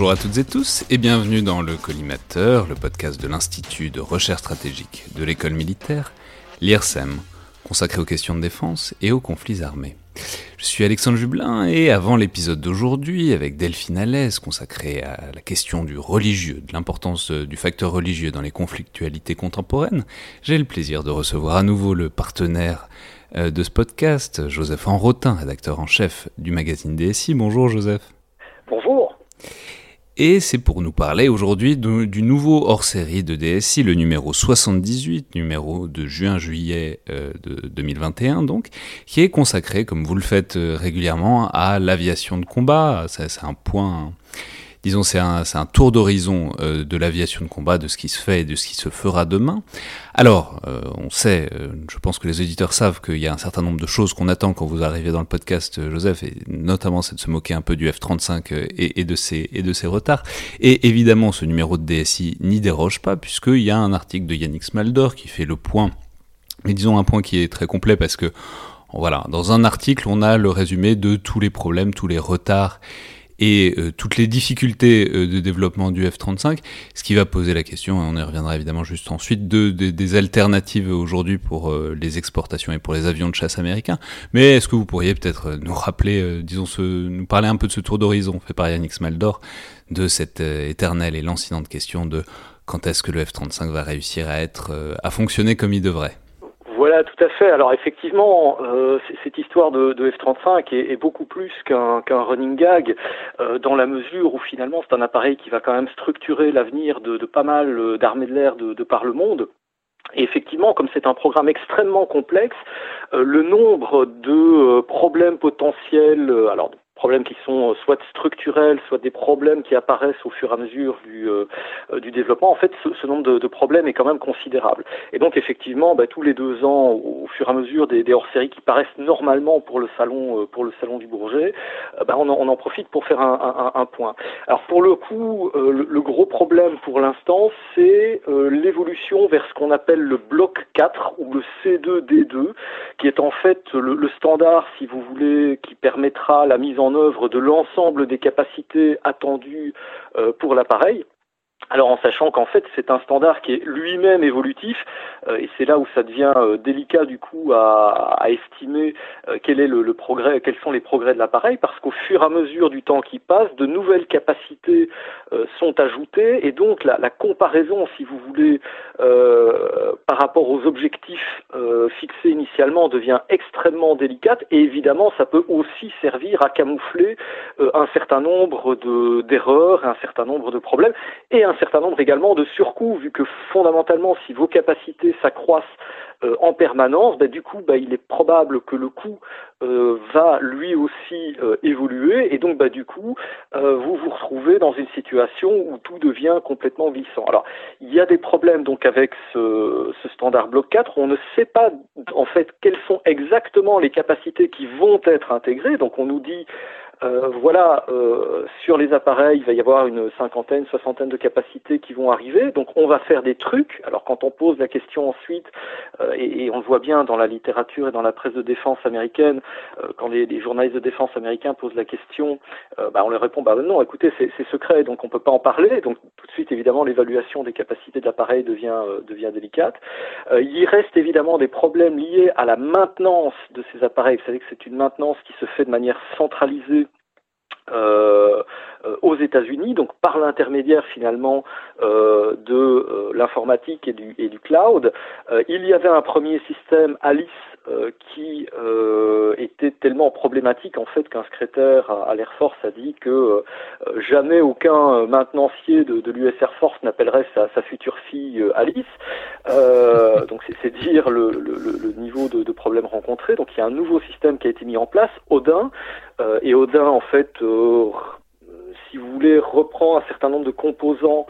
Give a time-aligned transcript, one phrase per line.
[0.00, 4.00] Bonjour à toutes et tous et bienvenue dans le Collimateur, le podcast de l'Institut de
[4.00, 6.14] recherche stratégique de l'école militaire,
[6.62, 7.20] l'IRSEM,
[7.64, 9.98] consacré aux questions de défense et aux conflits armés.
[10.56, 15.84] Je suis Alexandre Jublin et avant l'épisode d'aujourd'hui avec Delphine Alès consacré à la question
[15.84, 20.06] du religieux, de l'importance du facteur religieux dans les conflictualités contemporaines,
[20.40, 22.88] j'ai le plaisir de recevoir à nouveau le partenaire
[23.36, 27.34] euh, de ce podcast, Joseph Enrotin, rédacteur en chef du magazine DSI.
[27.34, 28.14] Bonjour Joseph.
[30.16, 35.88] Et c'est pour nous parler aujourd'hui du nouveau hors-série de DSI, le numéro 78, numéro
[35.88, 38.68] de juin-juillet euh, de 2021 donc,
[39.06, 43.06] qui est consacré, comme vous le faites euh, régulièrement, à l'aviation de combat.
[43.08, 44.12] C'est un point
[44.82, 48.40] disons, c'est un, tour d'horizon euh, de l'aviation de combat, de ce qui se fait
[48.40, 49.62] et de ce qui se fera demain.
[50.14, 53.38] Alors, euh, on sait, euh, je pense que les auditeurs savent qu'il y a un
[53.38, 57.02] certain nombre de choses qu'on attend quand vous arrivez dans le podcast, Joseph, et notamment
[57.02, 59.86] c'est de se moquer un peu du F-35 et, et, de ses, et de ses
[59.86, 60.22] retards.
[60.60, 64.34] Et évidemment, ce numéro de DSI n'y déroge pas, puisqu'il y a un article de
[64.34, 65.90] Yannick Smaldor qui fait le point,
[66.64, 68.32] mais disons un point qui est très complet parce que,
[68.92, 72.80] voilà, dans un article, on a le résumé de tous les problèmes, tous les retards
[73.40, 76.58] et euh, toutes les difficultés euh, de développement du F-35,
[76.94, 80.14] ce qui va poser la question, et on y reviendra évidemment juste ensuite, de, des
[80.14, 83.98] alternatives aujourd'hui pour euh, les exportations et pour les avions de chasse américains.
[84.34, 87.72] Mais est-ce que vous pourriez peut-être nous rappeler, disons, ce, nous parler un peu de
[87.72, 89.40] ce tour d'horizon fait par Yannick Smaldor,
[89.90, 92.22] de cette éternelle et lancinante question de
[92.66, 96.16] quand est-ce que le F-35 va réussir à être, à fonctionner comme il devrait?
[96.90, 97.48] Voilà, tout à fait.
[97.48, 102.96] Alors effectivement, euh, cette histoire de, F-35 est, beaucoup plus qu'un running gag,
[103.38, 107.00] euh, dans la mesure où finalement c'est un appareil qui va quand même structurer l'avenir
[107.00, 109.48] de, pas mal euh, d'armées de l'air de, par le monde.
[110.14, 112.56] Et effectivement, comme c'est un programme extrêmement complexe,
[113.12, 119.62] le nombre de problèmes potentiels, alors problèmes qui sont euh, soit structurels, soit des problèmes
[119.62, 121.46] qui apparaissent au fur et à mesure du, euh,
[121.94, 124.84] euh, du développement, en fait, ce, nombre de, de, problèmes est quand même considérable.
[125.14, 128.50] Et donc, effectivement, bah, tous les deux ans, au, fur et à mesure des, hors-séries
[128.50, 131.54] qui paraissent normalement pour le salon, pour le salon du Bourget,
[132.06, 134.14] bah, on, en, profite pour faire un, point.
[134.46, 139.70] Alors, pour le coup, le, le, gros problème pour l'instant, c'est l'évolution vers ce qu'on
[139.70, 142.52] appelle le bloc 4 ou le C2D2,
[142.98, 146.89] qui est en fait le, le standard, si vous voulez, qui permettra la mise en
[146.94, 149.74] œuvre de l'ensemble des capacités attendues
[150.16, 151.04] euh, pour l'appareil.
[151.68, 154.76] Alors en sachant qu'en fait c'est un standard qui est lui-même évolutif
[155.28, 158.94] euh, et c'est là où ça devient euh, délicat du coup à, à estimer
[159.28, 162.22] euh, quel est le, le, progrès, quels sont les progrès de l'appareil parce qu'au fur
[162.22, 164.88] et à mesure du temps qui passe, de nouvelles capacités
[165.58, 168.60] sont ajoutées et donc la, la comparaison, si vous voulez,
[168.98, 171.42] par rapport aux objectifs
[171.98, 177.16] fixés initialement devient extrêmement délicate et évidemment ça peut aussi servir à camoufler
[177.58, 180.92] un certain nombre de d'erreurs, un certain nombre de problèmes
[181.30, 185.64] et un certain nombre également de surcoûts, vu que fondamentalement, si vos capacités s'accroissent
[186.22, 189.18] euh, en permanence, bah, du coup, bah, il est probable que le coût
[189.62, 193.16] euh, va lui aussi euh, évoluer, et donc, bah, du coup,
[193.52, 197.24] vous vous retrouvez dans une situation où tout devient complètement glissant.
[197.24, 197.44] Alors,
[197.80, 200.98] il y a des problèmes donc avec ce, ce standard bloc 4.
[200.98, 201.70] On ne sait pas
[202.14, 205.76] en fait quelles sont exactement les capacités qui vont être intégrées.
[205.78, 206.46] Donc, on nous dit
[207.02, 211.94] voilà, euh, sur les appareils, il va y avoir une cinquantaine, soixantaine de capacités qui
[211.94, 212.52] vont arriver.
[212.52, 213.80] Donc on va faire des trucs.
[213.84, 215.46] Alors quand on pose la question ensuite,
[216.00, 218.78] euh, et, on le voit bien dans la littérature et dans la presse de défense
[218.84, 219.40] américaine,
[219.96, 222.38] quand les, journalistes de défense américains posent la question,
[222.76, 225.80] bah, on leur répond bah non, écoutez, c'est secret, donc on peut pas en parler.
[225.80, 229.76] Donc tout de suite, évidemment, l'évaluation des capacités de l'appareil devient devient délicate.
[230.32, 234.16] il reste évidemment des problèmes liés à la maintenance de ces appareils.
[234.16, 236.89] Vous savez que c'est une maintenance qui se fait de manière centralisée euh, euh,
[239.02, 241.44] aux États-Unis, donc par l'intermédiaire finalement
[241.82, 244.92] euh, de l'informatique et du, et du cloud.
[245.48, 247.28] il y avait un premier système Alice
[248.14, 248.48] qui
[249.36, 253.44] était tellement problématique en fait qu'un secrétaire à, l'Air Force a dit que
[254.08, 258.86] jamais aucun maintenancier de, de l'US Air Force n'appellerait sa, sa, future fille Alice.
[260.28, 263.36] donc c'est dire le, le, le niveau de, de problèmes rencontrés.
[263.36, 265.70] Donc il y a un nouveau système qui a été mis en place, Odin,
[266.20, 267.59] euh, et Odin, en fait, euh,
[268.90, 271.26] si vous voulez, reprend un certain nombre de composants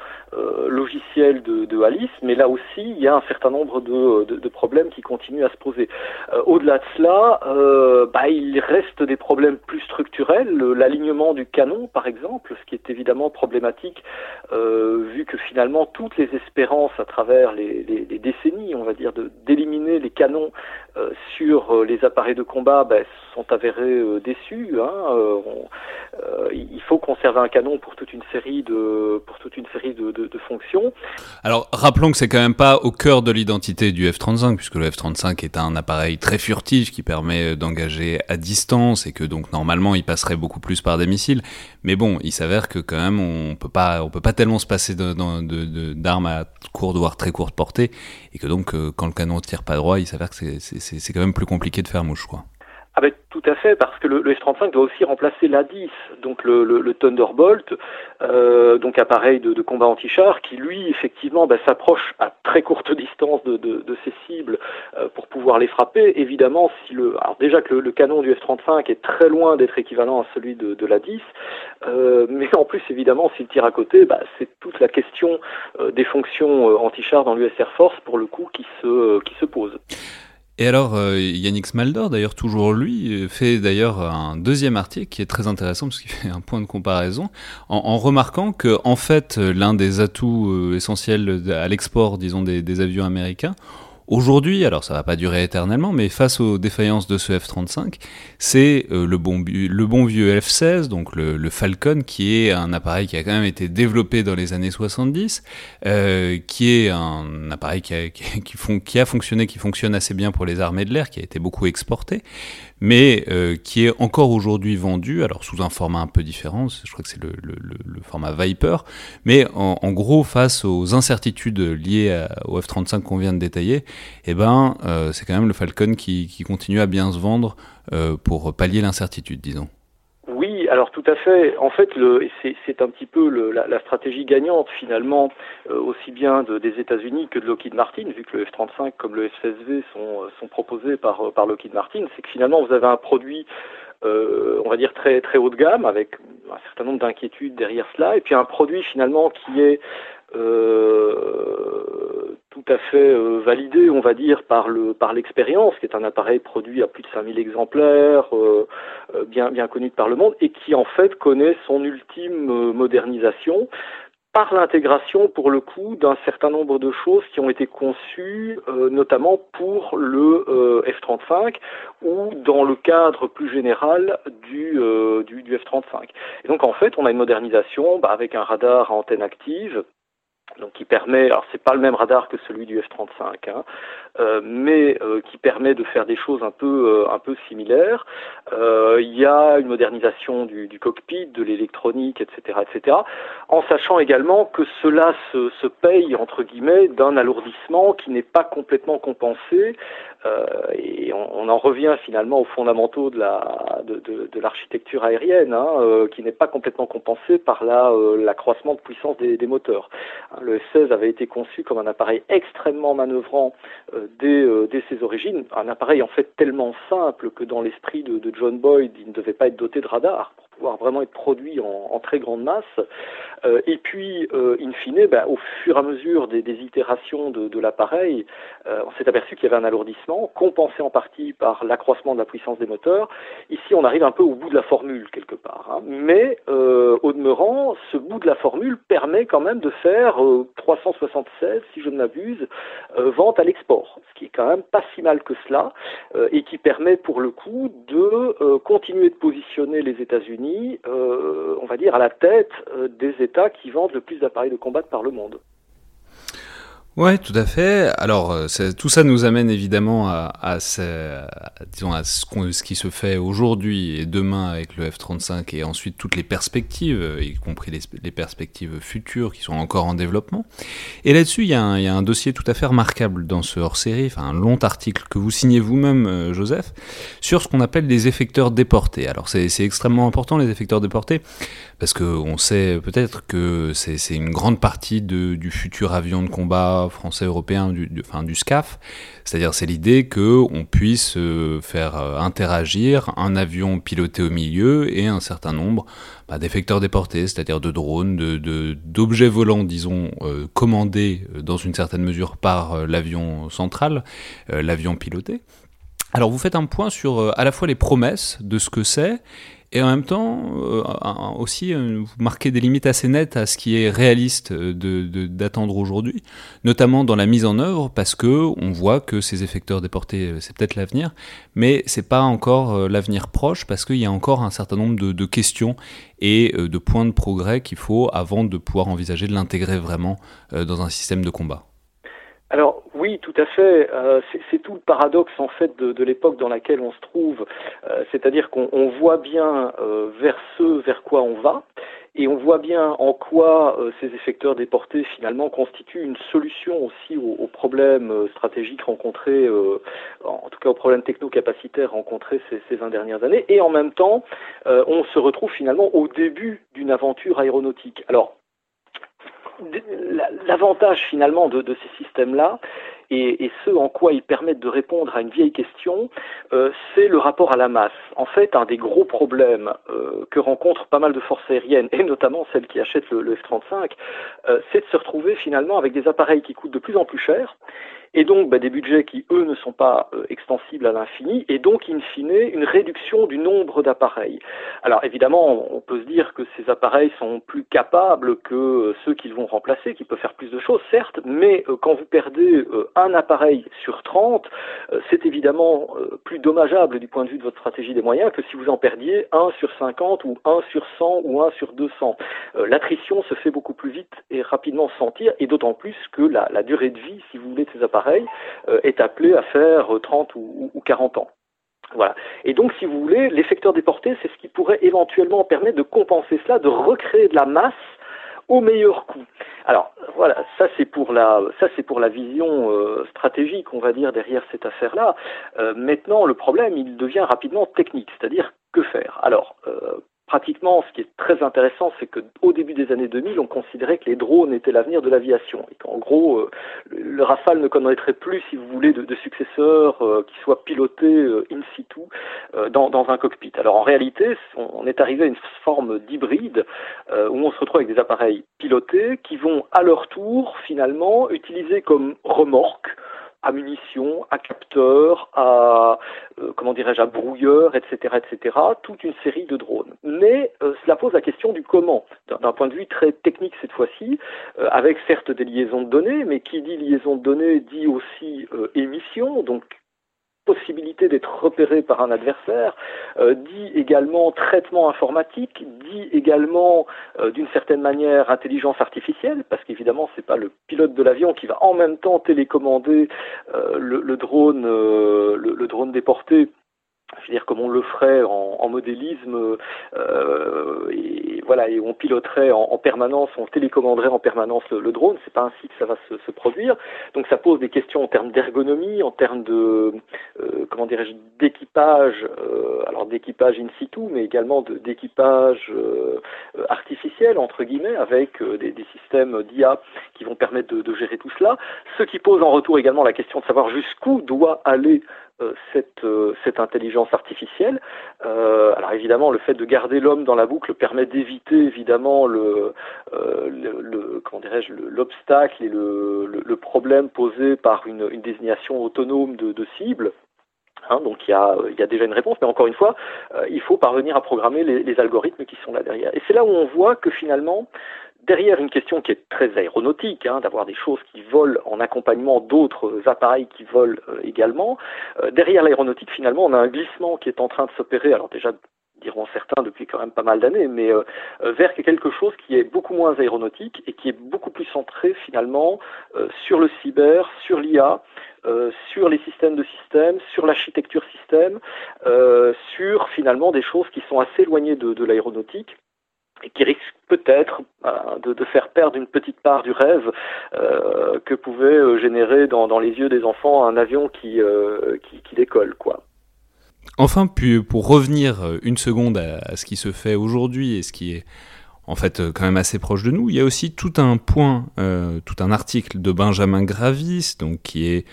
[0.69, 4.37] logiciel de, de, Alice, mais là aussi, il y a un certain nombre de, de,
[4.37, 5.89] de problèmes qui continuent à se poser.
[6.47, 7.41] Au-delà de cela,
[8.13, 12.91] bah, il reste des problèmes plus structurels, l'alignement du canon, par exemple, ce qui est
[12.91, 14.03] évidemment problématique,
[14.53, 19.13] vu que finalement toutes les espérances à travers les, les, les décennies, on va dire,
[19.47, 20.53] d'éliminer les canons
[21.37, 22.97] sur les appareils de combat, bah,
[23.35, 24.79] sont avérés déçus.
[24.81, 25.43] Hein,
[26.53, 30.11] il faut conserver un canon pour toute une série de pour toute une série de,
[30.49, 30.93] fonctions.
[31.43, 34.91] Alors rappelons que c'est quand même pas au cœur de l'identité du F-35 puisque le
[34.91, 39.95] F-35 est un appareil très furtif qui permet d'engager à distance et que donc normalement
[39.95, 41.43] il passerait beaucoup plus par des missiles.
[41.83, 44.67] Mais bon, il s'avère que quand même on peut pas on peut pas tellement se
[44.67, 47.91] passer d'armes à courte voire très courte portée
[48.33, 51.21] et que donc euh, quand le canon tire pas droit, il s'avère que c'est quand
[51.21, 52.45] même plus compliqué de faire mouche quoi.
[53.01, 55.89] Ah ben, tout à fait, parce que le, le F-35 doit aussi remplacer l'A-10,
[56.21, 57.73] donc le, Thunderbolt,
[58.21, 63.43] euh, donc appareil de, combat anti-char, qui lui, effectivement, ben, s'approche à très courte distance
[63.45, 64.59] de, ses cibles
[64.99, 66.13] euh, pour pouvoir les frapper.
[66.17, 70.21] Évidemment, si le, alors déjà que le, canon du F-35 est très loin d'être équivalent
[70.21, 71.21] à celui de, de l'A-10,
[71.87, 75.41] euh, mais en plus, évidemment, s'il tire à côté, ben, c'est toute la question
[75.95, 79.79] des fonctions anti-char dans l'US Air Force, pour le coup, qui se, qui se pose.
[80.61, 85.27] Et alors, euh, Yannick Smaldor, d'ailleurs, toujours lui, fait d'ailleurs un deuxième article qui est
[85.27, 87.31] très intéressant parce qu'il fait un point de comparaison
[87.71, 93.55] en, remarquant que, en fait, l'un des atouts euh, essentiels à l'export, des avions américains,
[94.11, 98.01] Aujourd'hui, alors ça va pas durer éternellement, mais face aux défaillances de ce F-35,
[98.41, 103.23] c'est euh, le, bon, vieux F-16, donc le, Falcon, qui est un appareil qui a
[103.23, 105.45] quand même été développé dans les années 70,
[105.87, 110.85] euh, qui est un appareil qui a fonctionné, qui fonctionne assez bien pour les armées
[110.85, 112.25] de l'air, qui a été beaucoup exporté,
[112.81, 116.91] mais euh, qui est encore aujourd'hui vendu, alors sous un format un peu différent, je
[116.91, 118.79] crois que c'est le, le, format Viper,
[119.25, 123.85] mais en, gros, face aux incertitudes liées au F-35 qu'on vient de détailler,
[124.25, 127.57] eh ben, euh, c'est quand même le Falcon qui, qui, continue à bien se vendre
[127.93, 129.69] euh, pour pallier l'incertitude, disons.
[130.71, 131.57] Alors tout à fait.
[131.57, 131.91] En fait,
[132.65, 135.33] c'est un petit peu le, la, la, stratégie gagnante finalement,
[135.69, 139.17] euh, aussi bien de, des États-Unis que de Lockheed Martin, vu que le F-35 comme
[139.17, 142.97] le F-16V sont, sont proposés par, par Lockheed Martin, c'est que finalement vous avez un
[142.97, 143.47] produit
[144.05, 146.15] euh, on va dire très très haut de gamme avec
[146.53, 149.81] un certain nombre d'inquiétudes derrière cela et puis un produit finalement qui est
[150.37, 155.95] euh, tout à fait euh, validé, on va dire, par le par l'expérience, qui est
[155.95, 158.67] un appareil produit à plus de 5000 exemplaires, euh,
[159.15, 163.69] euh, bien bien connu par le monde, et qui en fait connaît son ultime modernisation
[164.33, 169.41] par l'intégration, pour le coup, d'un certain nombre de choses qui ont été conçues, notamment
[169.55, 171.57] pour le euh, F-35
[172.03, 174.81] ou dans le cadre plus général du,
[175.27, 176.11] du, du F-35.
[176.45, 179.83] Et donc, en fait, on a une modernisation bah, avec un radar à antenne active,
[180.59, 183.65] donc qui permet, alors c'est pas le même radar que celui du F-35, hein,
[184.19, 188.07] euh, mais euh, qui permet de faire des choses un peu euh, un peu similaires.
[188.53, 192.97] Euh, il y a une modernisation du, du cockpit, de l'électronique, etc., etc.
[193.49, 198.45] En sachant également que cela se, se paye entre guillemets d'un alourdissement qui n'est pas
[198.45, 199.77] complètement compensé,
[200.75, 205.55] et on, on, en revient finalement aux fondamentaux de la de, de, de l'architecture aérienne,
[205.55, 209.89] hein, qui n'est pas complètement compensé par l'accroissement de puissance des, des moteurs.
[210.41, 213.55] Le F-16 avait été conçu comme un appareil extrêmement manœuvrant
[213.95, 218.03] euh, dès, euh, dès, ses origines, un appareil en fait tellement simple que dans l'esprit
[218.03, 221.11] de, de, John Boyd, il ne devait pas être doté de radar pouvoir vraiment être
[221.11, 222.65] produit en, très grande masse.
[223.47, 227.49] Euh, et puis, euh, in fine, ben, au fur et à mesure des, itérations de,
[227.49, 228.27] de l'appareil,
[228.67, 232.19] euh, on s'est aperçu qu'il y avait un alourdissement, compensé en partie par l'accroissement de
[232.19, 233.09] la puissance des moteurs.
[233.49, 235.71] Ici, on arrive un peu au bout de la formule quelque part.
[235.71, 235.81] Hein.
[235.87, 240.17] Mais au demeurant, ce bout de la formule permet quand même de faire
[240.57, 242.47] 376, si je ne m'abuse,
[242.99, 245.73] ventes à l'export, ce qui est quand même pas si mal que cela,
[246.33, 250.50] et qui permet pour le coup de continuer de positionner les États-Unis,
[250.85, 252.53] on va dire, à la tête
[252.99, 255.41] des États États qui vendent le plus d'appareils de combat par le monde.
[257.01, 257.91] Ouais, tout à fait.
[257.97, 261.25] Alors, euh, tout ça nous amène évidemment à, ce,
[261.73, 265.97] disons à ce, ce, qui se fait aujourd'hui et demain avec le F-35 et ensuite
[265.97, 270.45] toutes les perspectives, euh, y compris les, perspectives futures qui sont encore en développement.
[271.05, 274.25] Et là-dessus, il, y, a un dossier tout à fait remarquable dans ce hors-série, enfin
[274.25, 276.75] un long article que vous signez vous-même, euh, Joseph,
[277.23, 279.09] sur ce qu'on appelle les effecteurs déportés.
[279.09, 281.23] Alors, c'est extrêmement important les effecteurs déportés
[281.81, 287.25] parce qu'on sait peut-être que c'est une grande partie du futur avion de combat français
[287.25, 288.03] européen, du,
[288.35, 288.79] SCAF.
[289.25, 295.07] C'est-à-dire c'est l'idée qu'on puisse euh, faire euh, interagir un avion piloté au milieu et
[295.07, 295.87] un certain nombre
[296.29, 298.37] bah, d'effecteurs déportés, c'est-à-dire de drones,
[298.85, 304.05] d'objets volants, disons, euh, commandés dans une certaine mesure par l'avion central,
[304.49, 305.41] l'avion piloté.
[306.13, 309.23] Alors vous faites un point sur à la fois les promesses de ce que c'est
[309.73, 310.83] et en même temps, euh,
[311.39, 315.79] aussi, euh, vous marquez des limites assez nettes à ce qui est réaliste d'attendre de,
[315.79, 316.25] aujourd'hui,
[316.65, 320.41] notamment dans la mise en œuvre, parce que on voit que ces effecteurs déportés, euh,
[320.41, 321.15] c'est peut-être l'avenir,
[321.55, 325.25] mais c'est pas encore l'avenir proche, parce qu'il y a encore un certain nombre de
[325.27, 325.77] questions
[326.19, 330.19] et de points de progrès qu'il faut avant de pouvoir envisager de l'intégrer vraiment
[330.53, 331.70] dans un système de combat.
[332.51, 333.89] Alors oui, tout à fait.
[333.93, 337.47] Euh, c'est tout le paradoxe en fait de, l'époque dans laquelle on se trouve.
[337.89, 341.63] Euh, c'est-à-dire qu'on voit bien euh, vers ce vers quoi on va,
[342.17, 347.47] et on voit bien en quoi ces effecteurs déportés finalement constituent une solution aussi aux,
[347.47, 349.49] problèmes stratégiques rencontrés,
[350.25, 353.45] en tout cas aux problèmes techno-capacitaires rencontrés ces, ces 20 dernières années.
[353.49, 354.25] Et en même temps,
[354.67, 358.03] on se retrouve finalement au début d'une aventure aéronautique.
[358.09, 358.35] Alors
[360.47, 362.59] l'avantage finalement de, ces systèmes-là,
[363.13, 366.11] et, ce en quoi ils permettent de répondre à une vieille question,
[366.53, 367.91] euh, c'est le rapport à la masse.
[368.15, 372.05] En fait, un des gros problèmes euh, que rencontrent pas mal de forces aériennes, et
[372.05, 373.91] notamment celles qui achètent le, F-35,
[374.49, 377.19] euh, c'est de se retrouver finalement avec des appareils qui coûtent de plus en plus
[377.19, 377.57] cher
[378.13, 381.59] et donc bah, des budgets qui, eux, ne sont pas euh, extensibles à l'infini, et
[381.59, 384.41] donc, in fine, une réduction du nombre d'appareils.
[384.83, 389.15] Alors, évidemment, on peut se dire que ces appareils sont plus capables que euh, ceux
[389.15, 392.65] qu'ils vont remplacer, qui peuvent faire plus de choses, certes, mais euh, quand vous perdez
[392.97, 394.49] un appareil sur 30,
[395.09, 398.57] c'est évidemment plus dommageable du point de vue de votre stratégie des moyens que si
[398.57, 402.17] vous en perdiez 1 sur 50 ou 1 sur 100 ou 1 sur 200.
[402.55, 406.91] L'attrition se fait beaucoup plus vite et rapidement sentir, et d'autant plus que la durée
[406.91, 408.00] de vie, si vous voulez, de ces appareils,
[408.69, 411.29] euh, est appelé à faire 30 ou, 40 ans.
[411.95, 412.15] Voilà.
[412.45, 416.41] Et donc, si vous voulez, l'effecteur déporté, c'est ce qui pourrait éventuellement permettre de compenser
[416.47, 417.75] cela, de recréer de la masse
[418.49, 419.25] au meilleur coût.
[419.65, 423.93] Alors voilà, ça c'est pour la ça c'est pour la vision euh, stratégique, on va
[423.93, 425.15] dire derrière cette affaire-là.
[425.59, 429.21] Euh, maintenant, le problème, il devient rapidement technique, c'est-à-dire que faire.
[429.23, 429.55] Alors
[430.31, 434.05] pratiquement, ce qui est très intéressant, c'est qu'au début des années 2000, on considérait que
[434.09, 436.51] les drones étaient l'avenir de l'aviation et qu'en gros, euh,
[436.93, 441.45] le Rafale ne connaîtrait plus, si vous voulez, de, successeurs euh, qui soient pilotés euh,
[441.51, 441.99] in situ
[442.71, 443.53] dans, dans, un cockpit.
[443.59, 446.65] Alors en réalité, on est arrivé à une forme d'hybride
[447.13, 451.83] où on se retrouve avec des appareils pilotés qui vont à leur tour finalement utiliser
[451.83, 452.89] comme remorque
[453.43, 455.99] à munitions, à capteurs, à
[456.41, 458.57] euh, comment dirais-je, à brouilleurs, etc., etc.
[458.83, 459.95] Toute une série de drones.
[460.03, 463.73] Mais euh, cela pose la question du comment, d'un point de vue très technique cette
[463.73, 464.19] fois-ci,
[464.59, 468.47] euh, avec certes des liaisons de données, mais qui dit liaison de données dit aussi
[468.75, 469.65] émission, donc
[470.51, 472.75] possibilité d'être repéré par un adversaire,
[473.19, 476.87] euh, dit également traitement informatique, dit également
[477.21, 481.47] euh, d'une certaine manière intelligence artificielle, parce qu'évidemment c'est pas le pilote de l'avion qui
[481.47, 483.09] va en même temps télécommander
[483.55, 486.49] euh, le, drone, le, drone déporté
[487.19, 489.57] je veux dire comme on le ferait en, modélisme
[489.97, 495.33] euh, et voilà et on piloterait en, permanence on télécommanderait en permanence le, drone c'est
[495.33, 496.77] pas ainsi que ça va se, produire.
[497.15, 499.93] Donc ça pose des questions en termes d'ergonomie en termes de
[500.41, 505.73] euh, comment dirais-je d'équipage euh, alors d'équipage in situ mais également d'équipage
[506.69, 509.81] artificiel entre guillemets avec des, systèmes d'IA
[510.15, 511.57] qui vont permettre de, de gérer tout cela.
[511.99, 515.30] Ce qui pose en retour également la question de savoir jusqu'où doit aller euh,
[515.73, 517.81] cette, euh, cette intelligence artificielle.
[518.25, 522.75] Euh, alors évidemment, le fait de garder l'homme dans la boucle permet d'éviter évidemment le,
[524.25, 530.13] comment dirais-je l'obstacle et le, problème posé par une, désignation autonome de, cible.
[530.89, 532.95] Hein, donc il y, a, déjà une réponse, mais encore une fois,
[533.49, 536.15] il faut parvenir à programmer les, algorithmes qui sont là derrière.
[536.15, 537.67] Et c'est là où on voit que finalement,
[538.27, 542.41] derrière une question qui est très aéronautique, hein, d'avoir des choses qui volent en accompagnement
[542.41, 544.79] d'autres appareils qui volent euh, également,
[545.23, 548.13] euh, derrière l'aéronautique, finalement, on a un glissement qui est en train de s'opérer.
[548.13, 548.53] Alors déjà,
[549.01, 551.03] diront certains depuis quand même pas mal d'années, mais euh,
[551.41, 555.81] vers quelque chose qui est beaucoup moins aéronautique et qui est beaucoup plus centré finalement
[556.47, 558.03] sur le cyber, sur l'IA,
[558.93, 561.61] sur les systèmes de systèmes, sur l'architecture système,
[562.77, 565.79] sur finalement des choses qui sont assez éloignées de l'aéronautique
[566.43, 567.91] et qui risque peut-être euh,
[568.23, 570.11] de, faire perdre une petite part du rêve
[570.55, 574.41] euh, que pouvait euh, générer dans, les yeux des enfants un avion qui,
[575.25, 575.75] qui, décolle.
[575.79, 576.05] Quoi.
[576.99, 581.25] Enfin, pour revenir une seconde à, ce qui se fait aujourd'hui et ce qui est
[581.87, 583.31] en fait quand même assez proche de nous.
[583.31, 584.67] Il y a aussi tout un point,
[585.25, 588.07] tout un article de Benjamin Gravis, donc qui est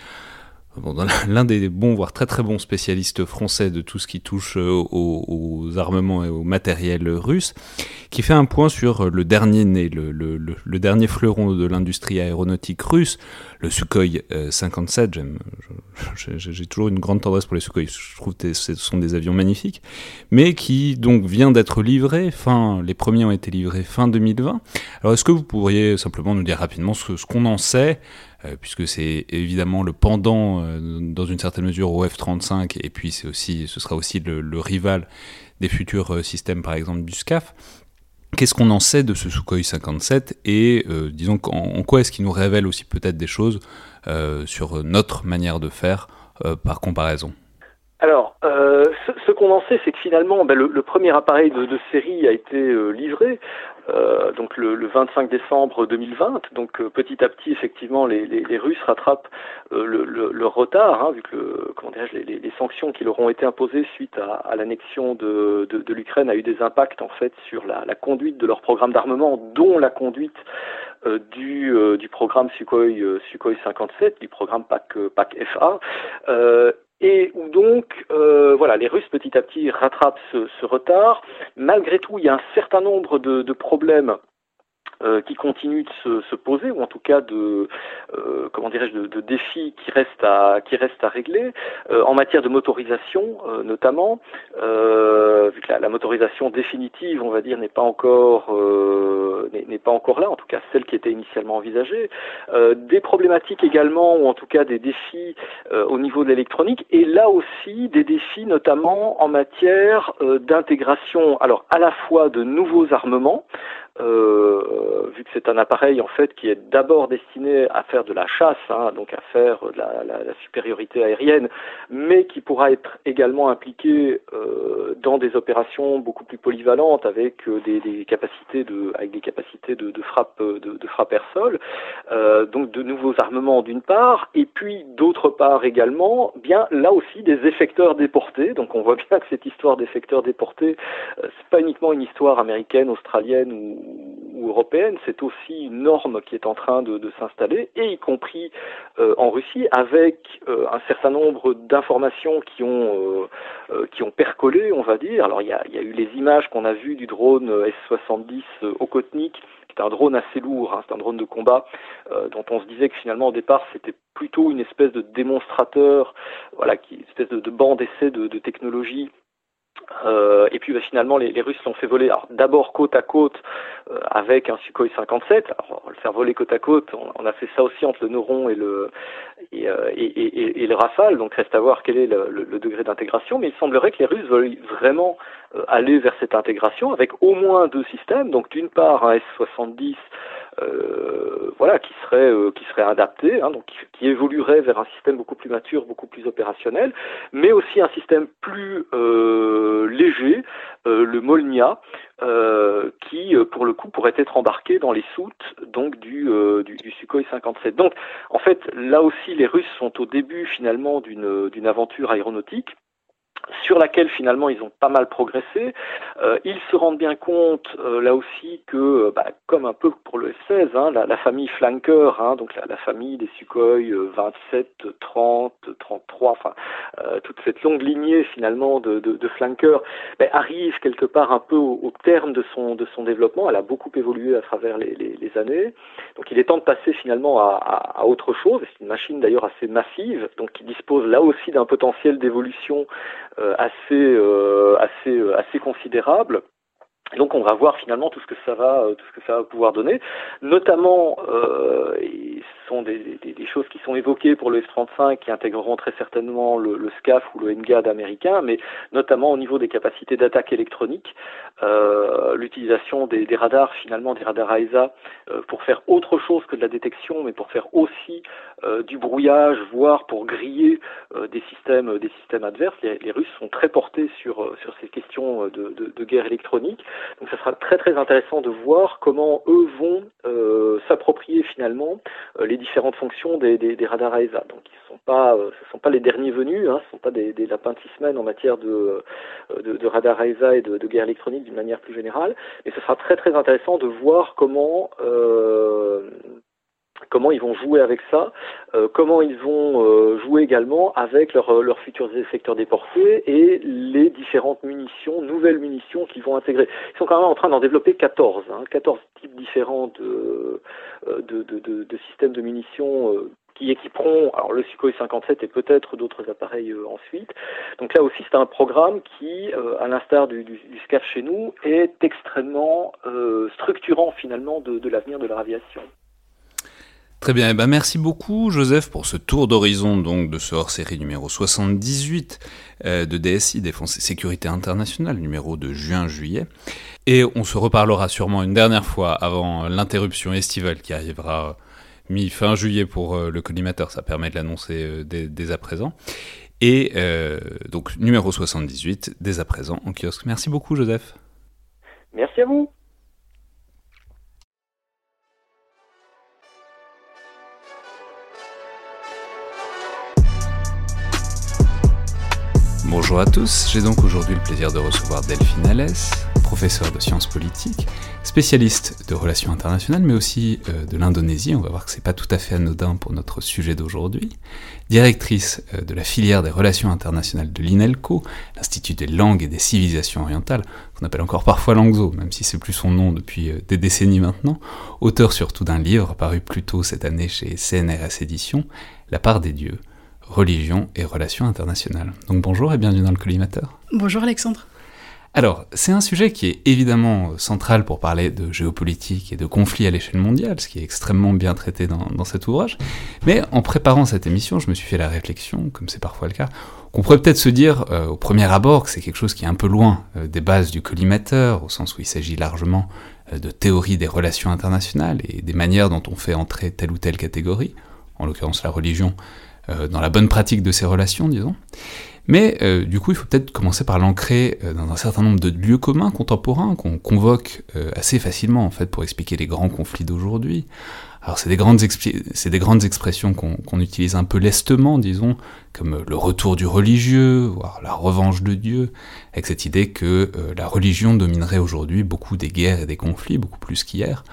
[1.28, 4.70] l'un des bons, voire très très bons spécialistes français de tout ce qui touche euh,
[4.70, 7.54] aux, armements et au matériel russe,
[8.10, 13.18] qui fait un point sur le dernier né, le, dernier fleuron de l'industrie aéronautique russe,
[13.60, 14.06] le Sukhoi
[14.50, 15.18] 57.
[15.18, 15.24] Euh,
[16.16, 19.34] j'ai toujours une grande tendresse pour les Sukhoi, je trouve que ce sont des avions
[19.34, 19.82] magnifiques,
[20.30, 24.60] mais qui donc vient d'être livré, fin, les premiers ont été livrés fin 2020.
[25.02, 28.27] Alors est-ce que vous pourriez simplement nous dire rapidement ce, qu'on en sait euh,
[28.60, 33.26] puisque c'est évidemment le pendant, euh, dans une certaine mesure, au F-35, et puis c'est
[33.26, 35.08] aussi, ce sera aussi le, rival
[35.60, 37.54] des futurs euh, systèmes, par exemple, du SCAF.
[38.36, 42.30] Qu'est-ce qu'on en sait de ce Sukhoi 57 et disons en, quoi est-ce qu'il nous
[42.30, 43.58] révèle aussi peut-être des choses
[44.44, 46.08] sur notre manière de faire
[46.62, 47.32] par comparaison?
[48.00, 52.32] Alors, ce, qu'on en sait, c'est que finalement, ben, le, premier appareil de série a
[52.32, 53.40] été livré.
[53.90, 56.42] Euh, donc le, le, 25 décembre 2020.
[56.52, 59.28] Donc euh, petit à petit, effectivement, les, les, les Russes rattrapent
[59.72, 63.30] euh, le, le, report, hein, vu que le, comment les, les, sanctions qui leur ont
[63.30, 67.08] été imposées suite à, à l'annexion de, de, de l'Ukraine a eu des impacts en
[67.08, 70.36] fait sur la, la conduite de leur programme d'armement, dont la conduite
[71.30, 72.88] du, du programme Sukhoi,
[73.30, 75.78] Sukhoi 57, du programme PAC, PAC FA
[77.00, 81.22] et où donc euh, voilà les Russes petit à petit rattrapent ce, retard.
[81.56, 84.16] Malgré tout, il y a un certain nombre de problèmes
[85.02, 87.68] euh, qui continuent de se, se, poser ou en tout cas de
[88.16, 91.52] euh, comment dirais-je de, de, défis qui restent à qui restent à régler
[91.90, 94.18] euh, en matière de motorisation euh, notamment
[94.56, 98.52] vu que la, la, motorisation définitive on va dire n'est pas encore
[99.52, 102.10] n'est pas encore là en tout cas celle qui était initialement envisagée
[102.76, 105.36] des problématiques également ou en tout cas des défis
[105.70, 111.78] au niveau de l'électronique et là aussi des défis notamment en matière d'intégration alors à
[111.78, 113.44] la fois de nouveaux armements
[114.00, 118.12] euh, vu que c'est un appareil en fait qui est d'abord destiné à faire de
[118.12, 121.48] la chasse, hein, donc à faire de la, la, la, supériorité aérienne,
[121.90, 127.60] mais qui pourra être également impliqué euh, dans des opérations beaucoup plus polyvalentes avec euh,
[127.64, 131.58] des, des, capacités de avec des capacités de, de frappe de, de frappe air sol,
[132.12, 137.22] euh, donc de nouveaux armements d'une part, et puis d'autre part également, bien là aussi
[137.22, 138.54] des effecteurs déportés.
[138.54, 140.76] Donc on voit bien que cette histoire d'effecteurs déportés,
[141.18, 143.87] euh, c'est pas uniquement une histoire américaine, australienne ou
[144.38, 148.50] ou européenne, c'est aussi une norme qui est en train de, s'installer, et y compris
[148.98, 150.16] euh, en Russie, avec
[150.48, 153.28] euh, un certain nombre d'informations qui ont
[153.70, 155.24] euh, qui ont percolé, on va dire.
[155.24, 158.42] Alors il y a, eu les images qu'on a vues du drone S-70
[158.80, 161.66] Okotnik, qui est un drone assez lourd, hein, c'est un drone de combat,
[162.30, 166.14] dont on se disait que finalement au départ c'était plutôt une espèce de démonstrateur,
[166.56, 169.10] voilà, qui, une espèce de, de banc d'essai de, de technologie
[170.04, 172.10] euh, et puis bah, finalement, les, les Russes l'ont fait voler.
[172.30, 173.40] d'abord côte à côte
[173.90, 175.46] euh, avec un Sukhoi 57.
[175.66, 178.48] Alors, le faire voler côte à côte, on, a fait ça aussi entre le Neuron
[178.48, 178.90] et le
[179.52, 181.16] et, euh, et, et, le Rafale.
[181.16, 183.38] Donc reste à voir quel est le, le, le degré d'intégration.
[183.38, 185.16] Mais il semblerait que les Russes veulent vraiment
[185.54, 188.30] euh, aller vers cette intégration avec au moins deux systèmes.
[188.30, 189.96] Donc d'une part un S70
[190.62, 195.16] euh, voilà, qui serait euh, qui serait adapté, hein, donc qui, évoluerait vers un système
[195.16, 196.92] beaucoup plus mature, beaucoup plus opérationnel,
[197.32, 200.42] mais aussi un système plus euh, léger,
[200.86, 201.80] le Molnia,
[203.10, 206.30] qui pour le coup pourrait être embarqué dans les soutes donc du,
[206.64, 207.76] du, du Sukhoi 57.
[207.76, 207.92] Donc
[208.30, 212.74] en fait là aussi les Russes sont au début finalement d'une d'une aventure aéronautique
[213.62, 215.74] sur laquelle finalement ils ont pas mal progressé.
[216.22, 219.90] Euh, ils se rendent bien compte euh, là aussi que, euh, bah, comme un peu
[220.04, 223.78] pour le F-16, hein, la, famille Flanker, hein, donc la, famille des Sukhoi
[224.16, 224.66] 27,
[225.00, 226.54] 30, 33, enfin
[227.24, 229.18] toute cette longue lignée finalement de, de,
[230.18, 233.48] bah, arrive quelque part un peu au, terme de son, de son développement.
[233.48, 235.74] Elle a beaucoup évolué à travers les, années.
[236.16, 238.62] Donc il est temps de passer finalement à, à, à autre chose.
[238.62, 242.86] C'est une machine d'ailleurs assez massive, donc qui dispose là aussi d'un potentiel d'évolution
[243.58, 246.42] assez, euh, assez, euh, assez considérable.
[247.16, 249.44] donc on va voir finalement tout ce que ça va, tout ce que ça va
[249.44, 250.00] pouvoir donner,
[250.42, 251.96] notamment euh,
[252.68, 253.18] sont des,
[253.52, 257.54] choses qui sont évoquées pour le F-35 qui intégreront très certainement le, SCAF ou le
[257.54, 258.58] NGAD américain, mais
[258.92, 261.14] notamment au niveau des capacités d'attaque électronique,
[261.62, 264.94] euh, l'utilisation des, radars, finalement des radars AESA,
[265.30, 268.22] euh, pour faire autre chose que de la détection, mais pour faire aussi
[268.64, 270.80] euh, du brouillage, voire pour griller
[271.32, 272.76] des systèmes, des systèmes adverses.
[272.82, 276.84] Les, Russes sont très portés sur, sur ces questions de, de, de, guerre électronique,
[277.18, 280.04] donc ça sera très très intéressant de voir comment eux vont
[280.88, 282.00] s'approprier finalement
[282.40, 284.44] les différentes fonctions des, radars ESA.
[284.48, 287.32] Donc ils sont pas, ce sont pas les derniers venus, hein, ce sont pas des,
[287.46, 289.02] lapins de six semaines en matière de,
[289.62, 292.34] de, de radars ESA et de, de guerre électronique d'une manière plus générale.
[292.64, 294.90] Mais ce sera très très intéressant de voir comment
[297.10, 298.32] comment ils vont jouer avec ça,
[298.74, 304.10] euh, comment ils vont euh, jouer également avec euh, leurs futurs effecteurs déportés et les
[304.10, 306.68] différentes munitions, nouvelles munitions qu'ils vont intégrer.
[306.94, 310.62] Ils sont quand même en train d'en développer 14, hein, 14 types différents de,
[311.06, 313.14] de, de, systèmes de munitions
[313.54, 317.30] qui équiperont alors le Sukhoi 57 et peut-être d'autres appareils ensuite.
[317.78, 321.54] Donc là aussi, c'est un programme qui, à l'instar du, du, du, SCAF chez nous,
[321.64, 322.92] est extrêmement
[323.54, 325.82] structurant finalement de, de l'avenir de leur aviation.
[327.20, 331.00] Très bien, eh ben merci beaucoup Joseph pour ce tour d'horizon donc de ce hors-série
[331.00, 332.38] numéro 78
[332.84, 336.46] euh, de DSI, Défense et Sécurité Internationale, numéro de juin-juillet.
[337.06, 341.56] Et on se reparlera sûrement une dernière fois avant l'interruption estivale qui arrivera
[342.08, 345.94] mi-fin juillet pour euh, le collimateur, ça permet de l'annoncer euh, dès, à présent.
[346.60, 346.92] Et
[347.68, 350.24] donc numéro 78 dès à présent en kiosque.
[350.24, 351.14] Merci beaucoup Joseph.
[352.12, 352.70] Merci à vous.
[362.90, 366.10] Bonjour à tous, j'ai donc aujourd'hui le plaisir de recevoir Delphine Alès,
[366.42, 367.86] professeure de sciences politiques,
[368.22, 372.14] spécialiste de relations internationales, mais aussi euh, de l'Indonésie, on va voir que c'est pas
[372.14, 374.30] tout à fait anodin pour notre sujet d'aujourd'hui,
[374.88, 378.22] directrice euh, de la filière des relations internationales de l'INELCO,
[378.56, 380.62] l'Institut des langues et des civilisations orientales,
[380.94, 384.20] qu'on appelle encore parfois Langzo, même si c'est plus son nom depuis euh, des décennies
[384.20, 384.58] maintenant,
[385.02, 388.64] auteur surtout d'un livre paru plus tôt cette année chez CNRS Éditions,
[389.10, 389.78] La part des dieux,
[390.28, 392.12] religion et relations internationales.
[392.28, 393.78] Donc bonjour et bienvenue dans le collimateur.
[393.92, 394.66] Bonjour Alexandre.
[395.34, 399.86] Alors, c'est un sujet qui est évidemment central pour parler de géopolitique et de conflits
[399.86, 402.78] à l'échelle mondiale, ce qui est extrêmement bien traité dans, cet ouvrage.
[403.26, 406.34] Mais en préparant cette émission, je me suis fait la réflexion, comme c'est parfois le
[406.34, 406.48] cas,
[406.92, 409.48] qu'on pourrait peut-être se dire euh, au premier abord que c'est quelque chose qui est
[409.48, 412.88] un peu loin euh, des bases du collimateur, au sens où il s'agit largement
[413.32, 416.98] euh, de théorie des relations internationales et des manières dont on fait entrer telle ou
[416.98, 417.74] telle catégorie,
[418.18, 419.14] en l'occurrence la religion,
[419.90, 421.54] dans la bonne pratique de ces relations, disons.
[422.28, 425.40] Mais euh, du coup, il faut peut-être commencer par l'ancrer euh, dans un certain nombre
[425.40, 427.62] de lieux communs contemporains qu'on convoque
[427.96, 430.66] assez facilement en fait pour expliquer les grands conflits d'aujourd'hui.
[431.22, 435.36] Alors c'est des grandes, des grandes expressions qu'on utilise un peu lestement, disons,
[435.72, 438.92] comme le retour du religieux, voire la revanche de Dieu,
[439.32, 443.58] avec cette idée que la religion dominerait aujourd'hui beaucoup des guerres et des conflits, beaucoup
[443.58, 444.24] plus qu'hier.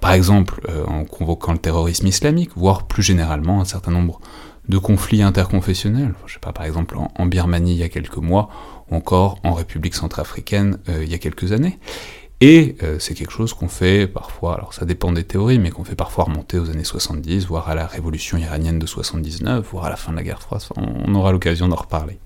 [0.00, 4.20] Par exemple, en convoquant le terrorisme islamique, voire plus généralement un certain nombre
[4.70, 8.48] de conflits interconfessionnels, je sais pas, par exemple en, Birmanie il y a quelques mois,
[8.90, 11.78] ou encore en République centrafricaine euh, il y a quelques années.
[12.40, 15.84] Et euh, c'est quelque chose qu'on fait parfois, alors ça dépend des théories, mais qu'on
[15.84, 19.90] fait parfois remonter aux années 70, voire à la révolution iranienne de 79, voire à
[19.90, 22.18] la fin de la guerre froide, on aura l'occasion d'en reparler.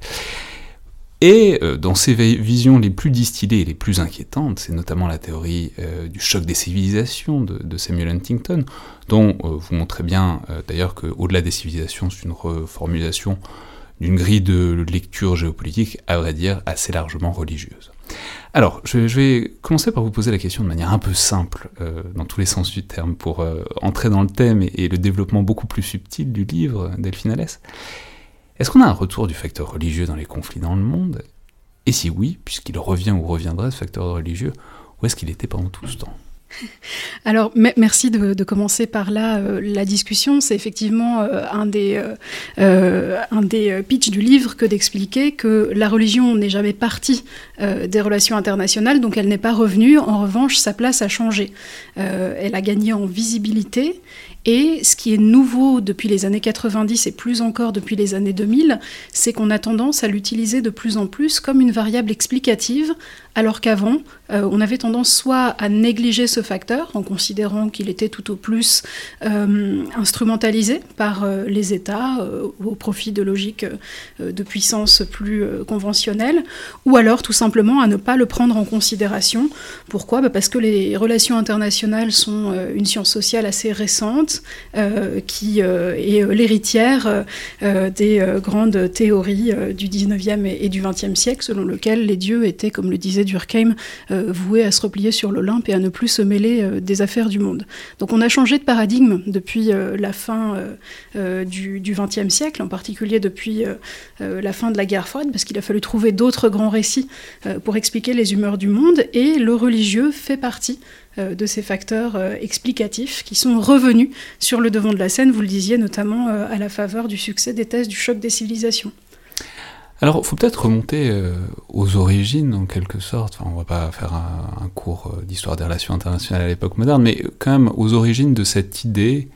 [1.20, 5.18] Et euh, dans ces visions les plus distillées et les plus inquiétantes, c'est notamment la
[5.18, 8.64] théorie euh, du choc des civilisations de, Samuel Huntington,
[9.08, 13.38] dont euh, vous montrez bien d'ailleurs qu'au-delà des civilisations, c'est une reformulation
[14.00, 17.92] d'une grille de lecture géopolitique, à vrai dire, assez largement religieuse.
[18.52, 21.70] Alors, je, vais commencer par vous poser la question de manière un peu simple,
[22.14, 23.46] dans tous les sens du terme, pour
[23.82, 27.60] entrer dans le thème et, le développement beaucoup plus subtil du livre Delphine Alès.
[28.58, 31.22] Est-ce qu'on a un retour du facteur religieux dans les conflits dans le monde?
[31.86, 34.52] Et si oui, puisqu'il revient ou reviendrait ce facteur religieux,
[35.02, 36.16] où est-ce qu'il était pendant tout ce temps?
[37.24, 40.40] Alors, merci de, commencer par là euh, la discussion.
[40.40, 42.00] C'est effectivement euh, un des,
[42.58, 47.24] euh, un des pitchs du livre que d'expliquer que la religion n'est jamais partie
[47.58, 49.98] des relations internationales, donc elle n'est pas revenue.
[49.98, 51.52] En revanche, sa place a changé.
[51.96, 54.00] elle a gagné en visibilité
[54.46, 58.32] et ce qui est nouveau depuis les années 90 et plus encore depuis les années
[58.32, 58.78] 2000,
[59.12, 62.94] c'est qu'on a tendance à l'utiliser de plus en plus comme une variable explicative,
[63.34, 63.98] alors qu'avant,
[64.34, 68.36] euh, on avait tendance soit à négliger ce facteur en considérant qu'il était tout au
[68.36, 68.82] plus
[69.24, 72.26] euh, instrumentalisé par euh, les États
[72.64, 73.66] au profit de logiques
[74.18, 76.42] de puissance plus conventionnelles,
[76.84, 79.48] ou alors tout simplement à ne pas le prendre en considération.
[79.88, 80.20] Pourquoi?
[80.20, 84.42] Bah, Parce que les relations internationales sont une science sociale assez récente
[85.26, 87.24] qui est l'héritière
[87.62, 92.90] des grandes théories du 19e et, du 20e siècle, selon lequel les dieux étaient, comme
[92.90, 93.74] le disait Durkheim,
[94.28, 97.38] voués à se replier sur l'Olympe et à ne plus se mêler des affaires du
[97.38, 97.66] monde.
[97.98, 100.56] Donc on a changé de paradigme depuis la fin
[101.14, 103.64] du, du 20e siècle, en particulier depuis
[104.20, 107.08] la fin de la guerre froide, parce qu'il a fallu trouver d'autres grands récits
[107.64, 110.80] pour expliquer les humeurs du monde, et le religieux fait partie
[111.16, 114.10] de ces facteurs explicatifs qui sont revenus
[114.40, 117.52] sur le devant de la scène, vous le disiez notamment à la faveur du succès
[117.52, 118.92] des thèses du choc des civilisations.
[120.00, 121.10] Alors, il faut peut-être remonter
[121.68, 123.38] aux origines, en quelque sorte.
[123.40, 127.22] Enfin, on va pas faire un, cours d'histoire des relations internationales à l'époque moderne, mais
[127.38, 129.28] quand même aux origines de cette idée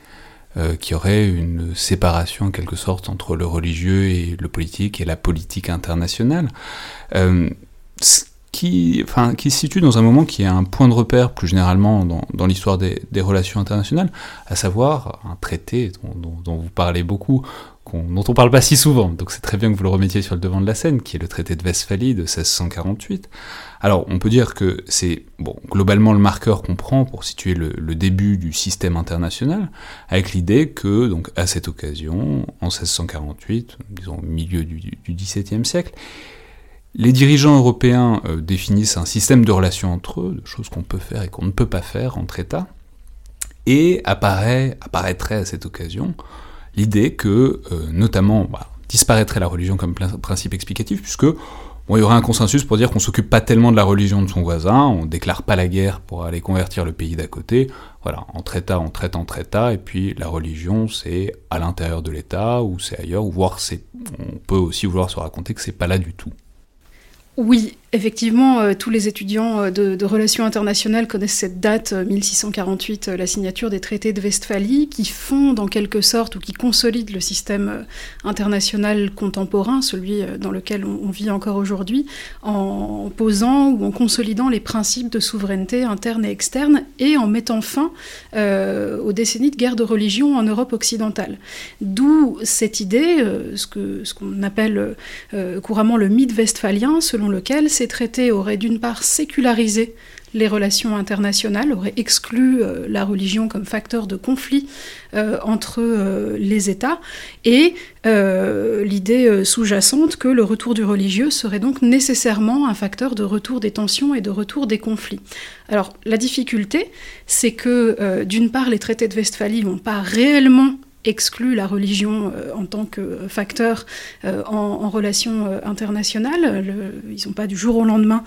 [0.58, 5.04] euh, qui aurait une séparation en quelque sorte entre le religieux et le politique et
[5.04, 6.48] la politique internationale,
[7.14, 7.50] euh,
[8.50, 11.46] qui, enfin, qui se situe dans un moment qui est un point de repère plus
[11.46, 14.10] généralement dans, l'histoire des, relations internationales,
[14.46, 17.46] à savoir un traité dont vous parlez beaucoup,
[17.92, 20.35] dont on parle pas si souvent, donc c'est très bien que vous le remettiez sur
[20.35, 23.29] le devant de la scène, qui est le traité de Westphalie de 1648.
[23.81, 27.94] Alors, on peut dire que c'est bon, globalement le marqueur qu'on prend pour situer le,
[27.94, 29.70] début du système international,
[30.09, 35.92] avec l'idée que, donc, à cette occasion, en 1648, disons au milieu du, XVIIe siècle,
[36.94, 40.98] les dirigeants européens euh, définissent un système de relations entre eux, de choses qu'on peut
[40.98, 42.66] faire et qu'on ne peut pas faire entre États,
[43.66, 46.14] et apparaît, apparaîtrait à cette occasion
[46.78, 48.48] l'idée que, euh, notamment,
[48.88, 51.26] disparaîtrait la religion comme principe explicatif, puisque
[51.96, 54.42] y aurait un consensus pour dire qu'on s'occupe pas tellement de la religion de son
[54.42, 57.68] voisin, on déclare pas la guerre pour aller convertir le pays d'à côté.
[58.02, 62.10] Voilà, entre États, on traite entre États, et puis la religion, c'est à l'intérieur de
[62.10, 63.82] l'État, ou c'est ailleurs, ou voire c'est,
[64.18, 66.30] on peut aussi vouloir se raconter que c'est pas là du tout.
[67.36, 73.16] Oui, Effectivement, euh, tous les étudiants euh, de, relations internationales connaissent cette date, 1648, euh,
[73.16, 77.20] la signature des traités de Westphalie, qui fondent en quelque sorte ou qui consolident le
[77.20, 77.87] système
[78.24, 82.05] international contemporain, celui dans lequel on, vit encore aujourd'hui,
[82.42, 87.62] en posant ou en consolidant les principes de souveraineté interne et externe et en mettant
[87.62, 87.90] fin
[88.35, 91.38] aux décennies de guerre de religion en Europe occidentale.
[91.81, 93.24] D'où cette idée,
[93.55, 94.96] ce qu'on ce appelle
[95.62, 99.94] couramment le mythe westphalien, selon lequel ces traités auraient d'une part sécularisé
[100.34, 104.68] les relations internationales, auraient exclu euh, la religion comme facteur de conflit
[105.14, 107.00] euh, entre euh, les États,
[107.44, 113.60] et l'idée sous-jacente que le retour du religieux serait donc nécessairement un facteur de retour
[113.60, 115.20] des tensions et de retour des conflits.
[115.68, 116.90] Alors la difficulté,
[117.26, 120.76] c'est que d'une part les traités de Westphalie n'ont pas réellement
[121.08, 123.86] exclut la religion euh, en tant que facteur
[124.24, 126.64] euh, en, relation euh, internationale.
[127.10, 128.24] ils n'ont pas du jour au lendemain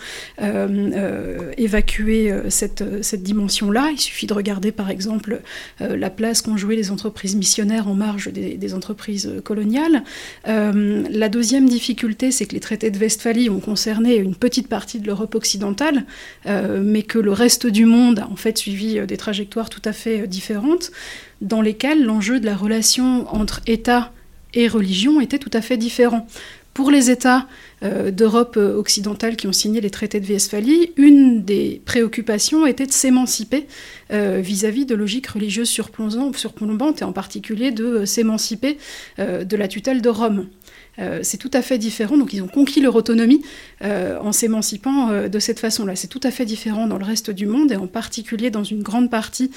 [1.57, 2.83] évacué cette,
[3.23, 3.89] dimension-là.
[3.91, 5.41] Il suffit de regarder par exemple
[5.79, 10.03] la place qu'ont joué les entreprises missionnaires en marge des, des entreprises coloniales.
[10.45, 15.07] la deuxième difficulté, c'est que les traités de Westphalie ont concerné une petite partie de
[15.07, 16.05] l'Europe occidentale,
[16.45, 20.27] mais que le reste du monde a en fait suivi des trajectoires tout à fait
[20.27, 20.91] différentes
[21.41, 24.11] dans lesquels l'enjeu de la relation entre État
[24.53, 26.27] et religion était tout à fait différent.
[26.73, 27.47] Pour les États
[27.83, 32.93] euh, d'Europe occidentale qui ont signé les traités de Westphalie, une des préoccupations était de
[32.93, 33.67] s'émanciper
[34.13, 38.77] euh, vis-à-vis de logiques religieuses surplombantes, et en particulier de euh, s'émanciper
[39.17, 40.47] de la tutelle de Rome.
[41.21, 42.17] C'est tout à fait différent.
[42.17, 43.41] Donc ils ont conquis leur autonomie
[43.81, 45.95] en s'émancipant de cette façon-là.
[45.95, 48.83] C'est tout à fait différent dans le reste du monde et en particulier dans une
[48.83, 49.51] grande partie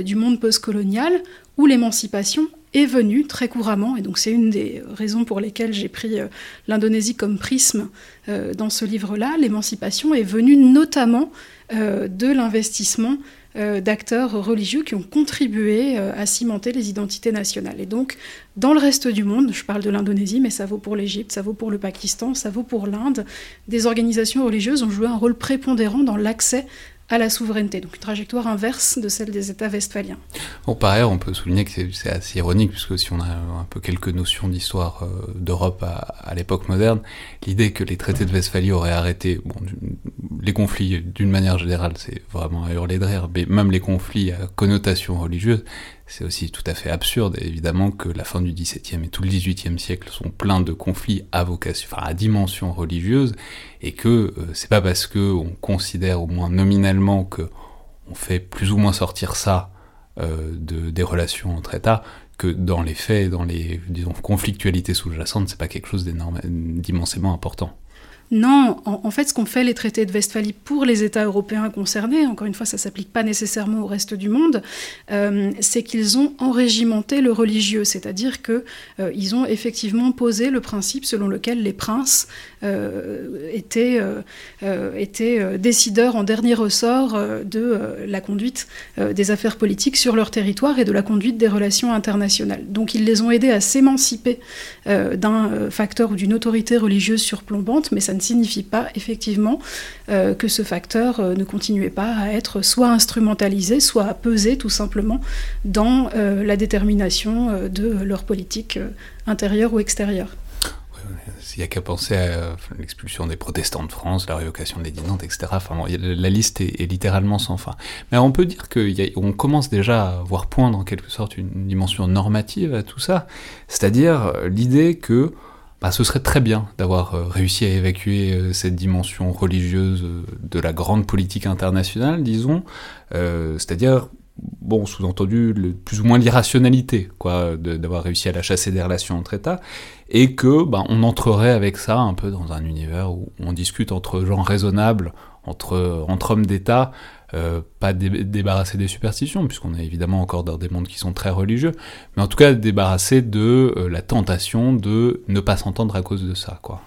[0.00, 1.12] du monde postcolonial
[1.56, 5.88] où l'émancipation est venue très couramment, et donc c'est une des raisons pour lesquelles j'ai
[5.88, 6.28] pris euh,
[6.68, 7.88] l'Indonésie comme prisme
[8.28, 9.36] euh, dans ce livre-là.
[9.38, 11.30] L'émancipation est venue notamment
[11.74, 13.18] euh, de l'investissement
[13.54, 17.80] d'acteurs religieux qui ont contribué à cimenter les identités nationales.
[17.80, 18.16] Et donc,
[18.56, 21.42] dans le reste du monde, je parle de l'Indonésie, mais ça vaut pour l'Égypte, ça
[21.42, 23.24] vaut pour le Pakistan, ça vaut pour l'Inde,
[23.68, 26.66] des organisations religieuses ont joué un rôle prépondérant dans l'accès
[27.08, 30.18] à la souveraineté, donc une trajectoire inverse de celle des États westphaliens.
[30.66, 33.66] Bon, par ailleurs, on peut souligner que c'est assez ironique, puisque si on a un
[33.68, 37.00] peu quelques notions d'histoire euh, d'Europe à, l'époque moderne,
[37.46, 39.40] l'idée que les traités de Westphalie auraient arrêté
[40.40, 44.32] les conflits d'une manière générale, c'est vraiment à hurler de rire, mais même les conflits
[44.32, 45.64] à connotation religieuse,
[46.06, 49.28] c'est aussi tout à fait absurde, évidemment, que la fin du XVIIe et tout le
[49.28, 53.34] XVIIIe siècle sont pleins de conflits à enfin à dimension religieuse,
[53.80, 57.48] et que euh, c'est pas parce que on considère au moins nominalement que
[58.10, 59.70] on fait plus ou moins sortir ça
[60.20, 62.02] euh, de, des relations entre États,
[62.36, 67.76] que dans les faits, dans les disons, conflictualités sous-jacentes, c'est pas quelque chose d'immensément important.
[68.32, 72.26] Non, en, fait, ce qu'ont fait les traités de Westphalie pour les États européens concernés,
[72.26, 74.62] encore une fois, ça ne s'applique pas nécessairement au reste du monde,
[75.10, 78.62] euh, c'est qu'ils ont enrégimenté le religieux, c'est-à-dire qu'ils
[79.00, 82.26] euh, ont effectivement posé le principe selon lequel les princes
[83.52, 84.00] étaient,
[84.96, 90.84] étaient décideurs en dernier ressort de la conduite des affaires politiques sur leur territoire et
[90.84, 92.62] de la conduite des relations internationales.
[92.68, 94.38] Donc ils les ont aidés à s'émanciper
[94.86, 99.58] d'un facteur ou d'une autorité religieuse surplombante, mais ça ne signifie pas effectivement
[100.08, 105.20] que ce facteur ne continuait pas à être soit instrumentalisé, soit à peser tout simplement
[105.64, 108.78] dans la détermination de leur politique
[109.26, 110.36] intérieure ou extérieure.
[111.54, 115.02] Il n'y a qu'à penser à l'expulsion des protestants de France, la révocation de l'édit
[115.02, 115.48] Nantes, etc.
[115.52, 117.76] Enfin, la liste est, littéralement sans fin.
[118.10, 122.08] Mais on peut dire qu'on commence déjà à voir poindre en quelque sorte une dimension
[122.08, 123.26] normative à tout ça.
[123.68, 125.32] C'est-à-dire euh, l'idée que
[125.80, 130.04] bah, ce serait très bien d'avoir euh, réussi à évacuer euh, cette dimension religieuse
[130.42, 132.62] de la grande politique internationale, disons.
[133.10, 139.18] C'est-à-dire bon, sous-entendu, plus ou moins l'irrationalité, quoi, d'avoir réussi à la chasser des relations
[139.18, 139.60] entre États,
[140.14, 143.92] et que, ben, on entrerait avec ça un peu dans un univers où on discute
[143.92, 146.92] entre gens raisonnables, entre, hommes d'État,
[147.34, 151.30] euh, pas débarrasser des superstitions, puisqu'on est évidemment encore dans des mondes qui sont très
[151.30, 151.72] religieux,
[152.14, 156.22] mais en tout cas débarrasser de euh, la tentation de ne pas s'entendre à cause
[156.22, 156.82] de ça, quoi.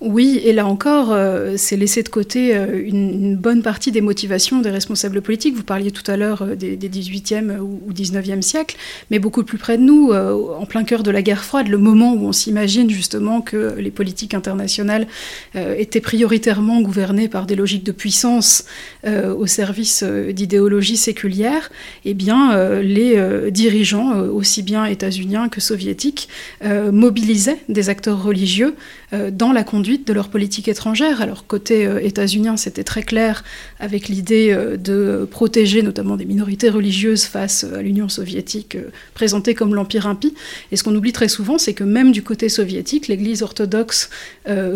[0.00, 4.60] Oui, et là encore, euh, c'est laisser de côté euh, une, bonne partie des motivations
[4.60, 5.54] des responsables politiques.
[5.54, 8.76] Vous parliez tout à l'heure euh, des, 18e ou, 19e siècles,
[9.10, 12.14] mais beaucoup plus près de nous, en plein cœur de la guerre froide, le moment
[12.14, 15.06] où on s'imagine justement que les politiques internationales
[15.54, 18.64] étaient prioritairement gouvernées par des logiques de puissance
[19.06, 21.70] au service d'idéologies séculières,
[22.04, 26.28] eh bien, les dirigeants, aussi bien états-uniens que soviétiques,
[26.64, 28.74] mobilisaient des acteurs religieux
[29.12, 31.20] dans la conduite de leur politique étrangère.
[31.20, 33.44] Alors côté euh, états-unien, c'était très clair
[33.78, 39.54] avec l'idée euh, de protéger notamment des minorités religieuses face à l'Union soviétique euh, présentée
[39.54, 40.34] comme l'empire impie.
[40.70, 44.10] Et ce qu'on oublie très souvent, c'est que même du côté soviétique, l'Église orthodoxe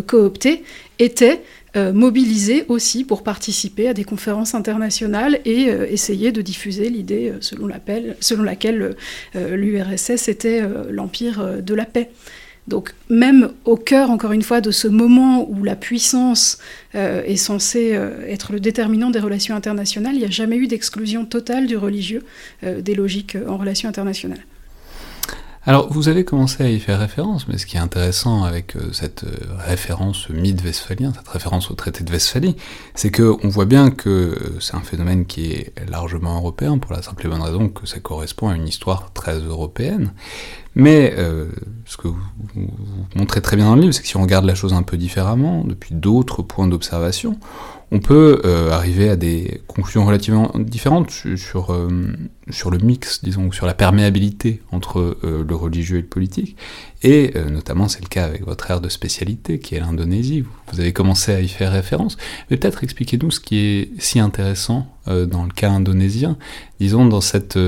[0.07, 0.62] cooptée
[0.99, 1.42] était
[1.77, 7.66] mobilisée aussi pour participer à des conférences internationales et essayer de diffuser l'idée selon
[8.42, 8.97] laquelle
[9.35, 12.11] l'URSS était l'empire de la paix.
[12.66, 16.59] Donc même au cœur, encore une fois, de ce moment où la puissance
[16.94, 20.66] euh, est censée euh, être le déterminant des relations internationales, il n'y a jamais eu
[20.66, 22.24] d'exclusion totale du religieux
[22.62, 24.44] euh, des logiques en relations internationales.
[25.66, 29.24] Alors, vous avez commencé à y faire référence, mais ce qui est intéressant avec cette
[29.57, 32.55] référence mythe westphalien, cette référence au traité de Westphalie,
[32.94, 37.24] c'est qu'on voit bien que c'est un phénomène qui est largement européen, pour la simple
[37.24, 40.12] et bonne raison que ça correspond à une histoire très européenne.
[40.74, 41.46] Mais euh,
[41.87, 42.20] ce que vous,
[43.16, 44.98] montrez très bien dans le livre, c'est que si on regarde la chose un peu
[44.98, 47.38] différemment, depuis d'autres points d'observation,
[47.94, 51.88] on peut euh, arriver à des conclusions relativement différentes sur, euh,
[52.50, 56.57] sur le mix, disons, sur la perméabilité entre euh, le religieux et le politique.
[57.04, 60.42] Et notamment, c'est le cas avec votre aire de spécialité, qui est l'Indonésie.
[60.72, 62.16] Vous avez commencé à y faire référence.
[62.48, 66.38] Mais peut-être expliquez-nous ce qui est si intéressant dans le cas indonésien.
[66.80, 67.59] Disons, dans cette.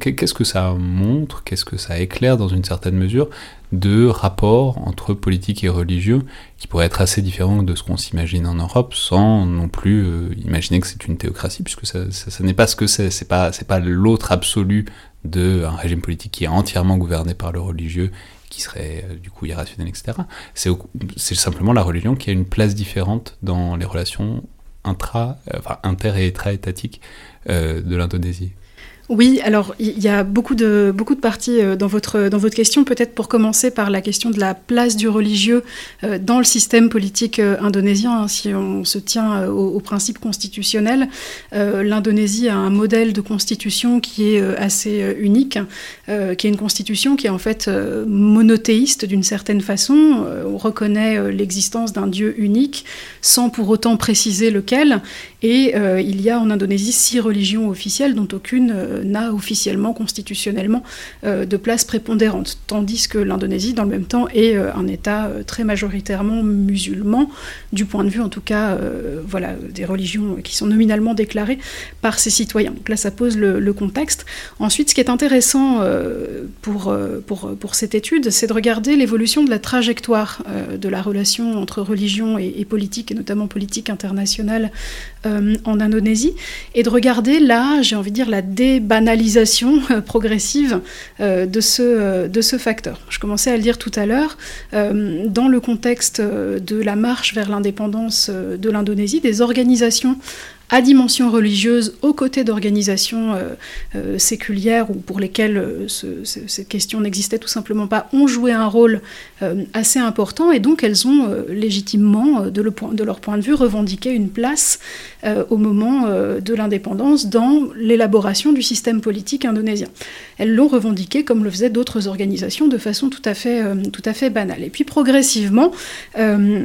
[0.00, 3.30] qu'est-ce que ça montre, qu'est-ce que ça éclaire dans une certaine mesure
[3.78, 6.22] de rapports entre politique et religieux
[6.58, 10.34] qui pourraient être assez différents de ce qu'on s'imagine en Europe, sans non plus euh,
[10.44, 12.00] imaginer que c'est une théocratie, puisque ça,
[12.40, 14.86] n'est pas ce que c'est, c'est pas, pas l'autre absolu
[15.24, 18.10] d'un régime politique qui est entièrement gouverné par le religieux,
[18.50, 20.12] qui serait euh, du coup irrationnel, etc.
[20.54, 24.44] C'est, simplement la religion qui a une place différente dans les relations
[24.84, 27.00] intra, euh, et étatiques
[27.46, 28.52] de l'Indonésie.
[29.10, 32.84] Oui, alors il y a beaucoup de, beaucoup de parties euh, dans votre, question.
[32.84, 35.62] Peut-être pour commencer par la question de la place du religieux
[36.04, 38.22] euh, dans le système politique euh, indonésien.
[38.22, 41.08] Hein, si on se tient au, principe constitutionnel,
[41.52, 45.58] l'Indonésie a un modèle de constitution qui est assez unique,
[46.06, 47.68] qui est une constitution qui est en fait
[48.06, 50.26] monothéiste d'une certaine façon.
[50.46, 52.86] on reconnaît l'existence d'un Dieu unique
[53.20, 55.02] sans pour autant préciser lequel.
[55.46, 60.82] Et il y a en Indonésie six religions officielles dont aucune n'a officiellement, constitutionnellement,
[61.24, 65.26] euh, de place prépondérante, tandis que l'Indonésie, dans le même temps, est euh, un État
[65.26, 67.30] euh, très majoritairement musulman,
[67.72, 68.78] du point de vue en tout cas
[69.26, 71.58] voilà, des religions qui sont nominalement déclarées
[72.00, 72.70] par ses citoyens.
[72.70, 74.24] Donc là, ça pose le, contexte.
[74.58, 75.80] Ensuite, ce qui est intéressant
[76.62, 76.94] pour,
[77.26, 80.42] pour, pour cette étude, c'est de regarder l'évolution de la trajectoire
[80.78, 84.70] de la relation entre religion et politique, et notamment politique internationale
[85.64, 86.34] en Indonésie,
[86.74, 90.80] et de regarder là, j'ai envie de dire, la dé banalisation euh, progressive
[91.20, 93.00] euh, de, ce, euh, de ce facteur.
[93.08, 94.36] Je commençais à le dire tout à l'heure,
[94.72, 100.16] dans le contexte de la marche vers l'indépendance de l'Indonésie, des organisations
[100.70, 103.34] à dimension religieuse aux côtés d'organisations
[104.18, 109.00] séculières ou pour lesquelles cette question n'existait tout simplement pas, ont joué un rôle
[109.72, 114.30] assez important et donc elles ont légitimement, de, de, leur point de vue, revendiqué une
[114.30, 114.80] place
[115.50, 119.88] au moment de l'indépendance dans l'élaboration du système politique indonésien.
[120.38, 123.62] Elles l'ont revendiqué comme le faisaient d'autres organisations de façon tout à fait,
[123.92, 124.62] tout à fait banale.
[124.62, 125.72] Et puis progressivement,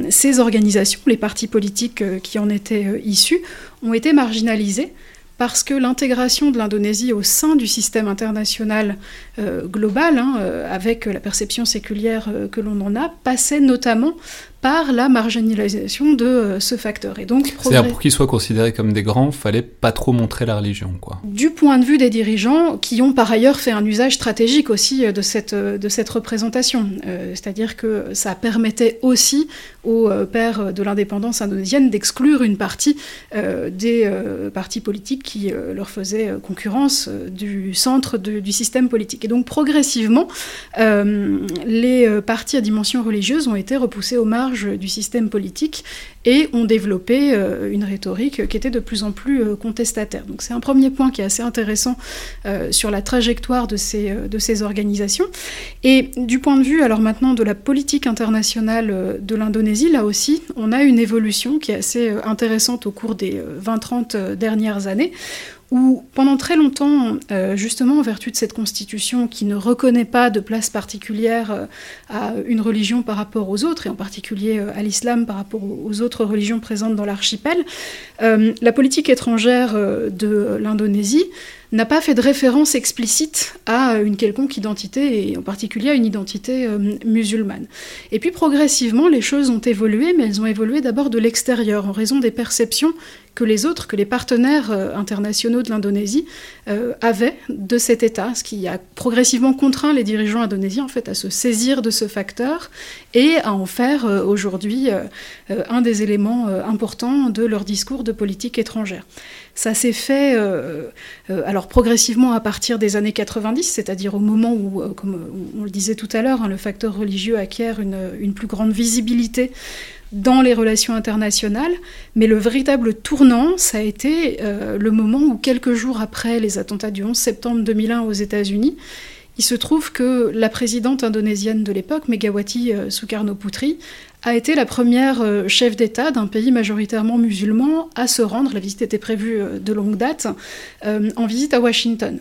[0.08, 3.40] ces organisations, les partis politiques qui en étaient issus,
[3.82, 4.92] ont été marginalisés
[5.40, 8.96] parce que l'intégration de l'Indonésie au sein du système international
[9.38, 14.12] euh, global, hein, euh, avec la perception séculière euh, que l'on en a, passait notamment
[14.60, 17.18] par la marginalisation de euh, ce facteur.
[17.18, 20.56] Et donc, C'est-à-dire pour qu'ils soient considérés comme des grands, fallait pas trop montrer la
[20.56, 21.20] religion, quoi.
[21.24, 25.06] Du point de vue des dirigeants, qui ont par ailleurs fait un usage stratégique aussi
[25.06, 26.90] euh, de cette, euh, de cette représentation,
[27.34, 29.48] c'est-à-dire que ça permettait aussi
[29.84, 32.96] aux pères de l'indépendance indonésienne d'exclure une partie
[33.34, 34.10] des
[34.52, 39.24] partis politiques qui leur faisaient concurrence du centre du système politique.
[39.24, 40.28] Et donc progressivement,
[40.76, 45.84] les partis à dimension religieuse ont été repoussés au marge du système politique
[46.24, 50.24] et ont développé euh, une rhétorique qui était de plus en plus euh, contestataire.
[50.26, 51.96] Donc c'est un premier point qui est assez intéressant
[52.44, 55.24] euh, sur la trajectoire de ces, de ces organisations.
[55.82, 60.42] Et du point de vue alors maintenant de la politique internationale de l'Indonésie, là aussi,
[60.56, 65.12] on a une évolution qui est assez intéressante au cours des 20-30 dernières années
[65.70, 70.28] où pendant très longtemps, euh, justement en vertu de cette constitution qui ne reconnaît pas
[70.28, 71.66] de place particulière euh,
[72.08, 75.62] à une religion par rapport aux autres, et en particulier euh, à l'islam par rapport
[75.62, 77.64] aux autres religions présentes dans l'archipel,
[78.20, 81.24] la politique étrangère de l'Indonésie
[81.72, 86.06] n'a pas fait de référence explicite à une quelconque identité, et en particulier à une
[86.06, 86.66] identité
[87.04, 87.66] musulmane.
[88.12, 91.92] Et puis progressivement, les choses ont évolué, mais elles ont évolué d'abord de l'extérieur, en
[91.92, 92.92] raison des perceptions
[93.34, 96.26] que les autres, que les partenaires euh, internationaux de l'Indonésie
[96.68, 101.14] euh, avaient de cet État, ce qui a progressivement contraint les dirigeants indonésiens en à
[101.14, 102.70] se saisir de ce facteur
[103.14, 104.88] et à en faire euh, aujourd'hui
[105.48, 109.06] un des éléments importants de leur discours de politique étrangère.
[109.54, 110.36] Ça s'est fait
[111.28, 115.18] alors progressivement à partir des années 90, c'est-à-dire au moment où, comme
[115.58, 119.52] on le disait tout à l'heure, hein, le facteur religieux acquiert une, plus grande visibilité
[120.12, 121.72] dans les relations internationales,
[122.16, 126.58] mais le véritable tournant, ça a été euh, le moment où, quelques jours après les
[126.58, 128.76] attentats du 11 septembre 2001 aux États-Unis,
[129.38, 133.78] il se trouve que la présidente indonésienne de l'époque, Megawati euh, Sukarno-Putri,
[134.22, 138.60] a été la première euh, chef d'État d'un pays majoritairement musulman à se rendre, la
[138.60, 140.26] visite était prévue de longue date,
[140.84, 142.20] en visite à Washington.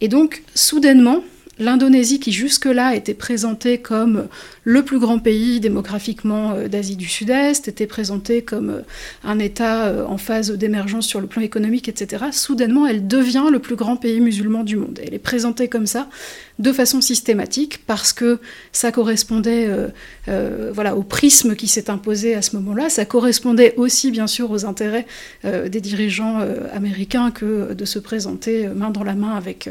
[0.00, 1.22] Et donc, soudainement,
[1.58, 4.26] l'Indonésie, qui jusque-là était présentée comme
[4.64, 8.80] le plus grand pays démographiquement euh, d'Asie du Sud-Est, était présenté comme euh,
[9.22, 13.58] un État euh, en phase d'émergence sur le plan économique, etc., soudainement, elle devient le
[13.58, 14.98] plus grand pays musulman du monde.
[15.02, 16.08] Elle est présentée comme ça
[16.58, 18.38] de façon systématique parce que
[18.72, 19.68] ça correspondait
[20.26, 22.88] voilà, au prisme qui s'est imposé à ce moment-là.
[22.88, 25.06] Ça correspondait aussi, bien sûr, aux intérêts
[25.42, 26.38] des dirigeants
[26.72, 29.68] américains que de se présenter main dans la main avec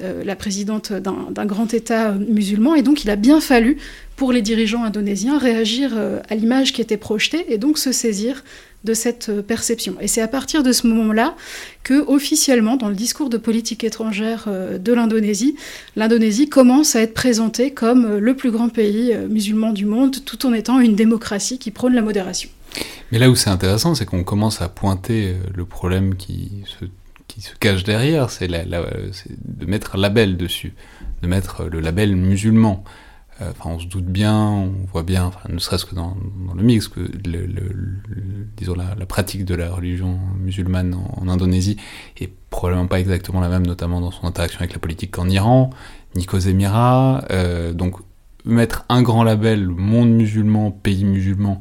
[0.00, 2.74] la présidente d'un grand État musulman.
[2.74, 3.78] Et donc, il a bien fallu
[4.16, 8.44] pour les dirigeants indonésiens réagir euh, à l'image qui était projetée et donc se saisir
[8.84, 9.96] de cette euh, perception.
[10.00, 11.34] Et c'est à partir de ce moment-là
[11.82, 15.56] que, officiellement, dans le discours de politique étrangère euh, de l'Indonésie,
[15.96, 20.52] l'Indonésie commence à être présentée comme le plus grand pays musulman du monde, tout en
[20.52, 22.48] étant une démocratie qui prône la modération.
[23.10, 26.84] Mais là où c'est intéressant, c'est qu'on commence à pointer le problème qui se,
[27.28, 30.72] qui se cache derrière, c'est de mettre un label dessus,
[31.22, 32.82] de mettre le label musulman.
[33.40, 36.16] Euh, enfin, on se doute bien, on voit bien, enfin, ne serait-ce que dans,
[36.54, 37.00] le mix, que
[38.56, 41.76] disons la, pratique de la religion musulmane en, Indonésie
[42.16, 45.70] est probablement pas exactement la même, notamment dans son interaction avec la politique en Iran,
[46.14, 47.24] ni qu'aux Émirats.
[47.30, 47.96] Euh, donc,
[48.44, 51.58] mettre un grand label, monde musulman, pays musulman,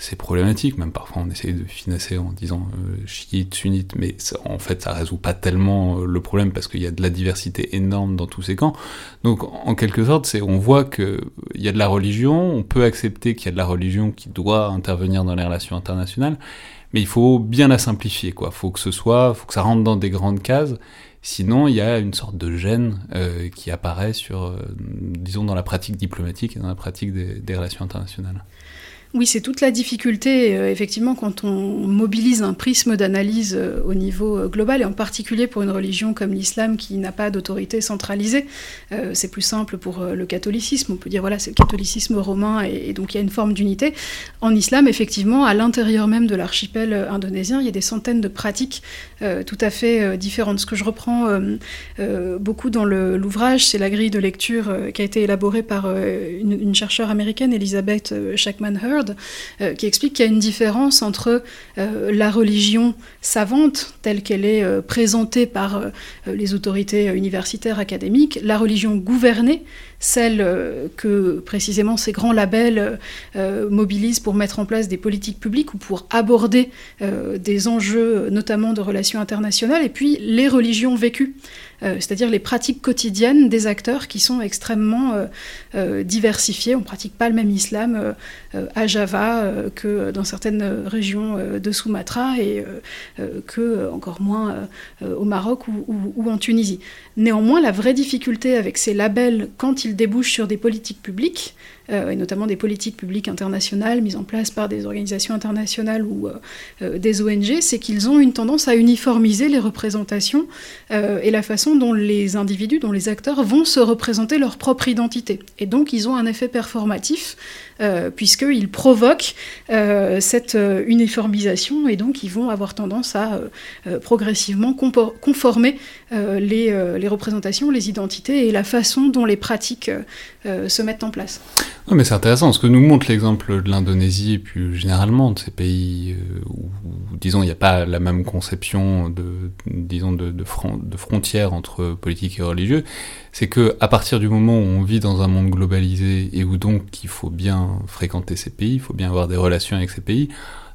[0.00, 4.58] c'est problématique, même parfois on essaye de financer en disant euh, chiite, sunnite, mais en
[4.58, 7.76] fait ça résout pas tellement euh, le problème parce qu'il y a de la diversité
[7.76, 8.72] énorme dans tous ces camps.
[9.24, 11.20] Donc en quelque sorte, c'est on voit qu'il
[11.54, 14.30] y a de la religion, on peut accepter qu'il y a de la religion qui
[14.30, 16.38] doit intervenir dans les relations internationales,
[16.94, 18.50] mais il faut bien la simplifier, quoi.
[18.50, 20.76] Faut que ce soit, faut que ça rentre dans des grandes cases.
[21.20, 25.62] Sinon, il y a une sorte de gêne euh, qui apparaît sur, disons, dans la
[25.62, 28.42] pratique diplomatique et dans la pratique des relations internationales.
[29.12, 33.92] Oui, c'est toute la difficulté, euh, effectivement, quand on mobilise un prisme d'analyse euh, au
[33.92, 37.80] niveau euh, global, et en particulier pour une religion comme l'islam qui n'a pas d'autorité
[37.80, 38.46] centralisée.
[39.12, 40.92] c'est plus simple pour le catholicisme.
[40.92, 43.52] On peut dire, voilà, c'est le catholicisme romain, et, donc il y a une forme
[43.52, 43.94] d'unité.
[44.40, 48.28] En islam, effectivement, à l'intérieur même de l'archipel indonésien, il y a des centaines de
[48.28, 48.82] pratiques
[49.20, 50.60] tout à fait différentes.
[50.60, 51.28] Ce que je reprends
[52.38, 57.10] beaucoup dans l'ouvrage, c'est la grille de lecture qui a été élaborée par une, chercheure
[57.10, 58.99] américaine, Elizabeth Shackman-Hurd,
[59.60, 61.42] euh, qui explique qu'il y a une différence entre
[61.78, 65.82] euh, la religion savante, telle qu'elle est euh, présentée par
[66.26, 69.64] les autorités universitaires académiques, la religion gouvernée,
[69.98, 70.44] celle
[70.96, 72.98] que précisément ces grands labels
[73.70, 76.70] mobilisent pour mettre en place des politiques publiques ou pour aborder
[77.00, 81.34] des enjeux notamment de relations internationales, et puis les religions vécues.
[81.82, 85.26] Euh, c'est-à-dire les pratiques quotidiennes des acteurs qui sont extrêmement euh,
[85.74, 86.74] euh, diversifiées.
[86.74, 88.14] On ne pratique pas le même islam
[88.74, 92.64] à Java que dans certaines régions de Sumatra et
[93.46, 94.68] que encore moins
[95.02, 96.80] au Maroc ou, en Tunisie.
[97.16, 101.54] Néanmoins, la vraie difficulté avec ces labels, quand ils débouchent sur des politiques publiques,
[101.90, 106.28] et notamment des politiques publiques internationales mises en place par des organisations internationales ou
[106.80, 110.46] des ONG, c'est qu'ils ont une tendance à uniformiser les représentations
[110.90, 115.40] et la façon dont les individus, dont les acteurs vont se représenter leur propre identité.
[115.58, 117.36] Et donc ils ont un effet performatif
[117.80, 119.34] euh, puisqu'ils provoquent
[119.70, 123.40] euh, cette euh, uniformisation et donc ils vont avoir tendance à
[124.02, 125.78] progressivement conformer
[126.10, 129.90] les, représentations, les identités et la façon dont les pratiques
[130.44, 131.40] se mettent en place.
[131.94, 135.50] Mais c'est intéressant, ce que nous montre l'exemple de l'Indonésie et plus généralement de ces
[135.50, 136.16] pays
[136.46, 136.68] où,
[137.20, 142.42] disons, il n'y a pas la même conception de, disons, de, frontières entre politique et
[142.42, 142.84] religieux,
[143.32, 146.56] c'est que à partir du moment où on vit dans un monde globalisé et où
[146.56, 150.00] donc il faut bien fréquenter ces pays, il faut bien avoir des relations avec ces
[150.00, 150.28] pays,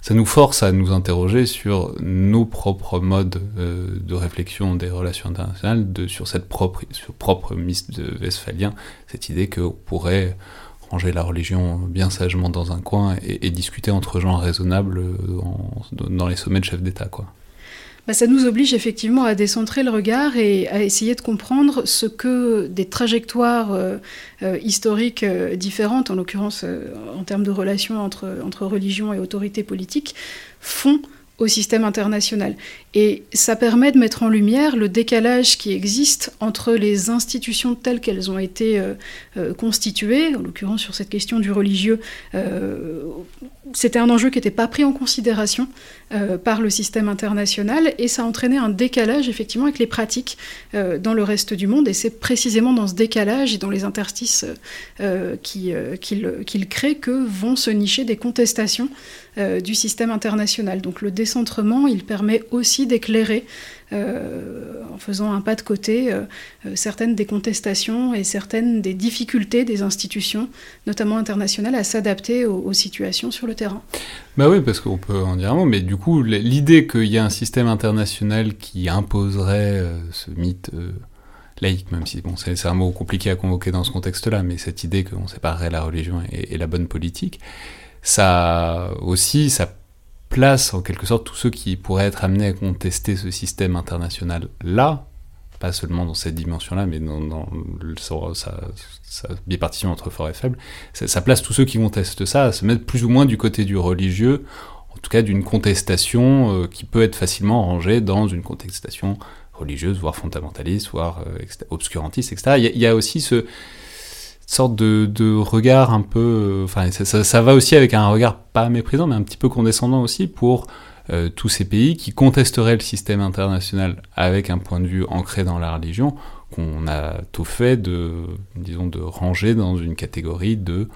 [0.05, 5.30] ça nous force à nous interroger sur nos propres modes euh, de réflexion des relations
[5.30, 8.76] internationales, sur cette propre, sur propre mythe de westphalien,
[9.07, 10.38] cette idée qu'on pourrait
[10.90, 15.04] ranger la religion bien sagement dans un coin et, discuter entre gens raisonnables
[15.92, 17.26] dans les sommets de chefs d'État, quoi.
[18.08, 22.06] Bah, ça nous oblige effectivement à décentrer le regard et à essayer de comprendre ce
[22.06, 23.98] que des trajectoires euh,
[24.44, 26.64] euh, historiques euh, différentes, en l'occurrence
[27.18, 30.14] en termes de relations entre, entre religion et autorité politique,
[30.60, 31.00] font
[31.38, 32.56] au système international.
[32.94, 38.00] Et ça permet de mettre en lumière le décalage qui existe entre les institutions telles
[38.00, 38.94] qu'elles ont été euh,
[39.38, 42.00] euh, constituées, en l'occurrence sur cette question du religieux,
[42.36, 43.04] euh,
[43.74, 45.68] c'était un enjeu qui n'était pas pris en considération
[46.43, 50.38] par le système international, et ça a entraîné un décalage effectivement avec les pratiques
[50.74, 54.45] dans le reste du monde, et c'est précisément dans ce décalage et dans les interstices
[55.41, 58.89] qu'il crée que vont se nicher des contestations
[59.63, 60.82] du système international.
[60.82, 63.45] Donc le décentrement, il permet aussi d'éclairer,
[63.94, 66.22] euh, en faisant un pas de côté, euh,
[66.66, 70.50] euh, certaines des contestations et certaines des difficultés des institutions,
[70.88, 73.84] notamment internationales, à s'adapter aux, situations sur le terrain.
[74.38, 77.20] Bah oui, parce qu'on peut en dire un mot, mais du coup, l'idée qu'il y
[77.20, 80.72] a un système international qui imposerait ce mythe
[81.62, 84.84] laïque, même si bon, c'est un mot compliqué à convoquer dans ce contexte-là, mais cette
[84.84, 87.40] idée qu'on séparerait la religion et, et, la bonne politique,
[88.02, 89.72] ça aussi, ça
[90.36, 95.08] place en quelque sorte tous ceux qui pourraient être amenés à contester ce système international-là,
[95.62, 97.48] pas seulement dans cette dimension-là, mais dans, dans
[98.34, 98.60] sa,
[99.48, 100.58] bipartition entre fort et faible,
[100.92, 103.64] ça, place tous ceux qui contestent ça à se mettre plus ou moins du côté
[103.64, 104.44] du religieux,
[104.90, 109.18] en tout cas d'une contestation euh, qui peut être facilement rangée dans une contestation
[109.54, 112.72] religieuse, voire fondamentaliste, voire euh, obscurantiste, etc.
[112.74, 113.46] Il y, a aussi ce,
[114.46, 118.70] sorte de, regard un peu, euh, enfin ça, ça, va aussi avec un regard pas
[118.70, 120.68] méprisant mais un petit peu condescendant aussi pour
[121.12, 125.43] euh, tous ces pays qui contesteraient le système international avec un point de vue ancré
[125.43, 126.16] dans la religion
[126.52, 128.12] qu'on a tout fait de
[128.56, 130.89] disons de ranger dans une catégorie de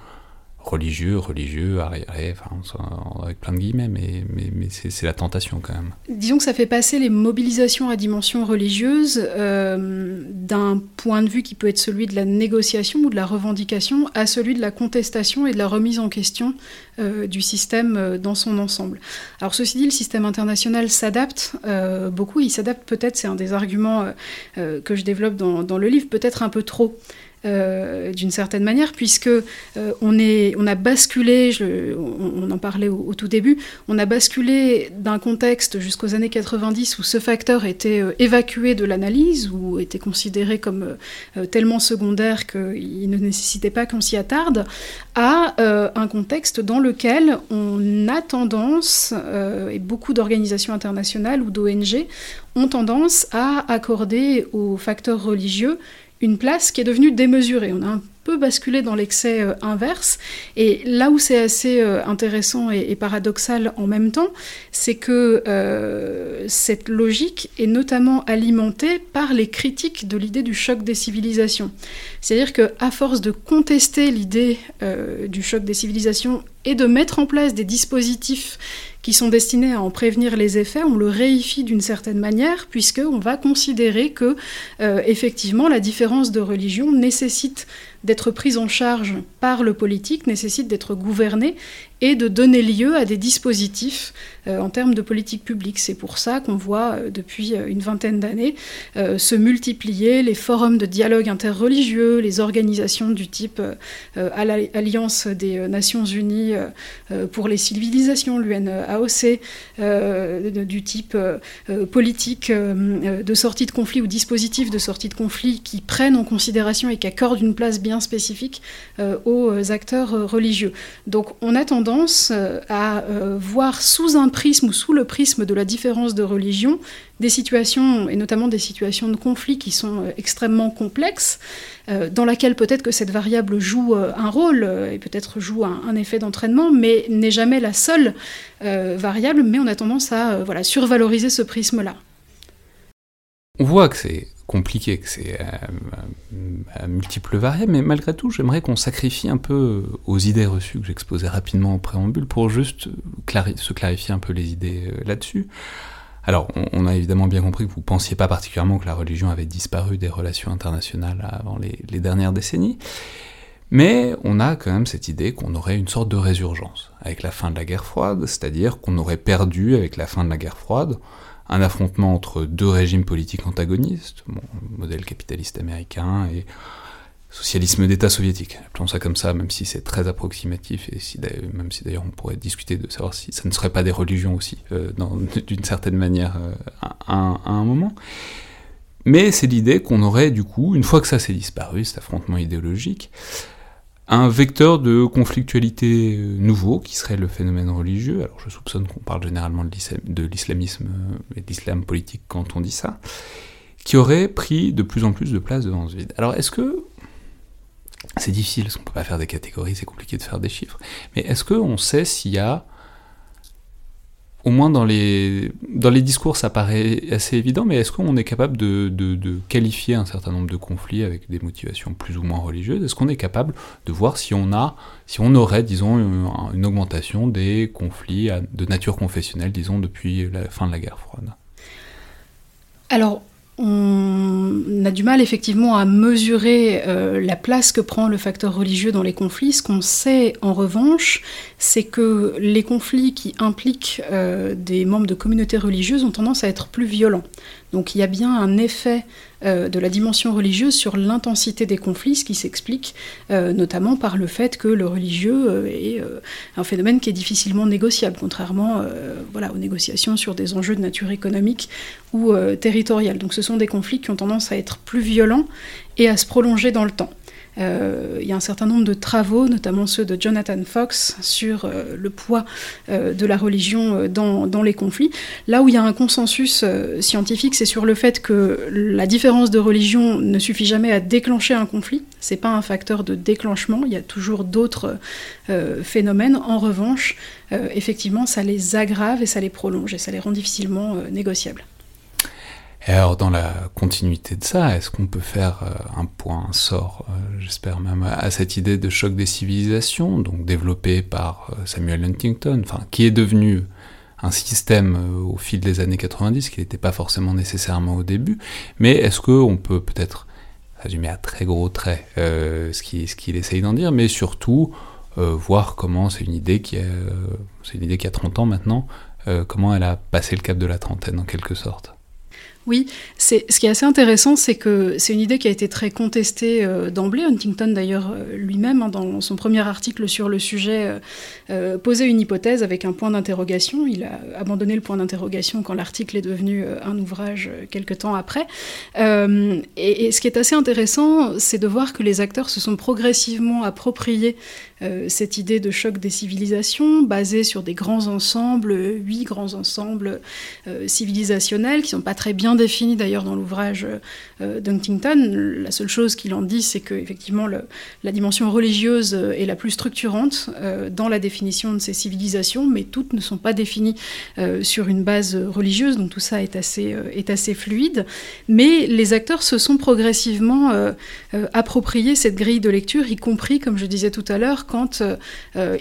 [0.64, 2.90] religieux, religieux, arriéré, enfin,
[3.24, 4.24] avec plein de guillemets, mais,
[4.70, 5.92] c'est la tentation quand même.
[6.10, 11.44] Disons que ça fait passer les mobilisations à dimension religieuse euh, d'un point de vue
[11.44, 14.72] qui peut être celui de la négociation ou de la revendication à celui de la
[14.72, 16.54] contestation et de la remise en question
[17.00, 19.00] euh, du système euh, dans son ensemble.
[19.42, 21.56] Alors ceci dit, le système international s'adapte
[22.12, 24.06] beaucoup, il s'adapte peut-être, c'est un des arguments
[24.56, 26.98] que je développe dans, le livre, peut-être un peu trop.
[27.46, 29.44] Euh, d'une certaine manière, puisque euh,
[30.02, 31.52] on, a basculé,
[31.98, 37.04] on, en parlait au, tout début, on a basculé d'un contexte jusqu'aux années 90 où
[37.04, 40.98] ce facteur était euh, évacué de l'analyse, ou était considéré comme
[41.50, 44.66] tellement secondaire qu'il ne nécessitait pas qu'on s'y attarde,
[45.16, 45.56] à
[45.96, 49.14] un contexte dans lequel on a tendance,
[49.72, 52.06] et beaucoup d'organisations internationales ou d'ONG
[52.56, 55.78] ont tendance à accorder aux facteurs religieux
[56.22, 57.72] une place qui est devenue démesurée.
[57.74, 60.20] On a un peu basculé dans l'excès euh, inverse.
[60.56, 64.30] Et là où c'est assez euh, intéressant et, paradoxal en même temps,
[64.72, 70.84] c'est que euh, cette logique est notamment alimentée par les critiques de l'idée du choc
[70.84, 71.72] des civilisations.
[72.20, 74.58] C'est-à-dire qu'à force de contester l'idée
[75.28, 78.58] du choc des civilisations et de mettre en place des dispositifs
[79.02, 83.20] qui sont destinés à en prévenir les effets, on le réifie d'une certaine manière, puisqu'on
[83.20, 84.36] va considérer que,
[84.82, 87.66] euh, effectivement, la différence de religion nécessite
[88.04, 91.56] d'être prise en charge par le politique, nécessite d'être gouvernée
[92.02, 94.14] et de donner lieu à des dispositifs
[94.48, 95.80] euh, en termes de politique publique.
[95.80, 98.56] C'est pour ça qu'on voit euh, depuis euh, une vingtaine d'années
[98.96, 103.62] se multiplier les forums de dialogue interreligieux, les organisations du type
[104.16, 106.54] Alliance des Nations Unies
[107.32, 109.40] pour les civilisations, l'UNAOC,
[109.78, 111.18] du type
[111.92, 116.90] politique de sortie de conflit ou dispositifs de sortie de conflit qui prennent en considération
[116.90, 118.62] et qui accordent une place bien spécifique
[119.26, 120.74] aux acteurs religieux.
[121.08, 121.89] Donc on a tendance
[122.32, 126.24] euh, à euh, voir sous un prisme ou sous le prisme de la différence de
[126.24, 126.80] religion
[127.20, 131.40] des situations, et notamment des situations de conflit qui sont euh, extrêmement complexes,
[132.12, 136.72] dans laquelle peut-être que cette variable joue un rôle et peut-être joue un, effet d'entraînement,
[136.72, 138.14] mais n'est jamais la seule
[138.62, 141.96] variable, mais on a tendance à voilà, survaloriser ce prisme-là.
[143.58, 145.62] On voit que c'est compliqué, que c'est à,
[146.34, 150.88] euh, multiples variables, mais malgré tout, j'aimerais qu'on sacrifie un peu aux idées reçues que
[150.88, 152.90] j'exposais rapidement en préambule pour juste
[153.28, 155.48] se clarifier un peu les idées euh, là-dessus.
[156.24, 159.46] Alors, on, a évidemment bien compris que vous pensiez pas particulièrement que la religion avait
[159.46, 162.78] disparu des relations internationales avant les dernières décennies,
[163.72, 167.32] mais on a quand même cette idée qu'on aurait une sorte de résurgence avec la
[167.32, 170.58] fin de la guerre froide, c'est-à-dire qu'on aurait perdu avec la fin de la guerre
[170.58, 170.98] froide
[171.50, 174.24] un affrontement entre deux régimes politiques antagonistes,
[174.78, 176.46] modèle capitaliste américain et
[177.30, 178.58] socialisme d'État soviétique.
[178.68, 181.20] Appelons ça comme ça, même si c'est très approximatif, et si
[181.54, 184.36] même si d'ailleurs on pourrait discuter de savoir si ça ne serait pas des religions
[184.36, 184.92] aussi, euh,
[185.48, 186.54] d'une certaine manière, euh,
[187.08, 187.94] à, un moment.
[189.06, 192.38] Mais c'est l'idée qu'on aurait du coup, une fois que ça s'est disparu, cet affrontement
[192.38, 193.12] idéologique,
[194.10, 198.24] un vecteur de conflictualité euh, nouveau qui serait le phénomène religieux.
[198.24, 202.62] Alors je soupçonne qu'on parle généralement de l'islamisme euh, et de l'islam politique quand on
[202.62, 203.00] dit ça,
[203.86, 206.14] qui aurait pris de plus en plus de place devant ce vide.
[206.18, 206.84] Alors est-ce que
[208.18, 210.80] c'est difficile, parce qu'on peut pas faire des catégories, c'est compliqué de faire des chiffres,
[211.16, 212.66] mais est-ce qu'on sait s'il y a
[214.46, 218.24] au moins dans les, dans les discours, ça paraît assez évident, mais est-ce qu'on est
[218.24, 222.40] capable de, de, qualifier un certain nombre de conflits avec des motivations plus ou moins
[222.40, 222.84] religieuses?
[222.84, 223.54] Est-ce qu'on est capable
[223.86, 224.76] de voir si on, a,
[225.08, 225.98] si on aurait, disons,
[226.54, 231.34] une, augmentation des conflits de nature confessionnelle, disons, depuis la fin de la guerre froide?
[232.90, 233.22] Alors,
[233.62, 238.94] on a du mal effectivement à mesurer euh, la place que prend le facteur religieux
[238.94, 239.52] dans les conflits.
[239.52, 241.22] Ce qu'on sait en revanche,
[241.58, 246.48] c'est que les conflits qui impliquent euh, des membres de communautés religieuses ont tendance à
[246.48, 247.24] être plus violents.
[247.74, 249.06] Donc il y a bien un effet
[249.46, 252.96] euh, de la dimension religieuse sur l'intensité des conflits, ce qui s'explique
[253.32, 256.02] euh, notamment par le fait que le religieux est
[256.58, 258.84] un phénomène qui est difficilement négociable, contrairement
[259.32, 261.70] voilà, aux négociations sur des enjeux de nature économique
[262.14, 263.18] ou territoriale.
[263.18, 265.46] Donc ce sont des conflits qui ont tendance à être plus violents
[265.98, 267.10] et à se prolonger dans le temps.
[267.60, 271.66] Euh, il y a un certain nombre de travaux, notamment ceux de Jonathan Fox, sur
[271.66, 272.46] euh, le poids
[272.90, 275.12] euh, de la religion dans, dans, les conflits.
[275.48, 276.64] Là où il y a un consensus
[277.00, 281.54] scientifique, c'est sur le fait que la différence de religion ne suffit jamais à déclencher
[281.54, 282.04] un conflit.
[282.20, 283.84] C'est pas un facteur de déclenchement.
[283.86, 284.98] Il y a toujours d'autres
[285.84, 286.36] phénomènes.
[286.36, 287.16] En revanche,
[287.52, 291.64] effectivement, ça les aggrave et ça les prolonge et ça les rend difficilement négociables.
[292.88, 296.54] Et alors, dans la continuité de ça, est-ce qu'on peut faire euh, un point, un
[296.54, 301.66] sort, euh, j'espère même, à cette idée de choc des civilisations, donc développée par euh,
[301.66, 303.64] Samuel Huntington, enfin, qui est devenu
[304.22, 308.38] un système au fil des années 90, qui n'était pas forcément nécessairement au début,
[308.78, 310.28] mais est-ce qu'on peut peut-être
[310.78, 312.82] résumer à très gros traits ce
[313.16, 314.74] qu'il essaye d'en dire, mais surtout
[315.16, 316.78] voir comment c'est une idée qui
[317.64, 318.88] c'est une idée qui a 30 ans maintenant,
[319.48, 321.94] comment elle a passé le cap de la trentaine en quelque sorte?
[322.70, 322.86] Oui,
[323.18, 326.64] ce qui est assez intéressant, c'est que c'est une idée qui a été très contestée
[326.64, 327.24] euh, d'emblée.
[327.24, 331.00] Huntington, d'ailleurs, euh, lui-même, hein, dans son premier article sur le sujet,
[331.50, 333.88] euh, posait une hypothèse avec un point d'interrogation.
[333.88, 338.46] Il a abandonné le point d'interrogation quand l'article est devenu un ouvrage quelque temps après.
[338.96, 343.64] Et, ce qui est assez intéressant, c'est de voir que les acteurs se sont progressivement
[343.64, 344.36] appropriés
[345.08, 350.22] cette idée de choc des civilisations, basée sur des grands ensembles, huit grands ensembles
[350.88, 353.86] civilisationnels qui sont pas très bien défini d'ailleurs dans l'ouvrage
[354.42, 355.34] euh, d'Huntington.
[355.58, 359.56] La seule chose qu'il en dit, c'est que effectivement la dimension religieuse euh, est la
[359.56, 363.96] plus structurante euh, dans la définition de ces civilisations, mais toutes ne sont pas définies
[364.62, 368.06] sur une base religieuse, donc tout ça est assez, est assez fluide.
[368.48, 370.72] Mais les acteurs se sont progressivement
[371.54, 375.04] appropriés cette grille de lecture, y compris, comme je disais tout à l'heure, quand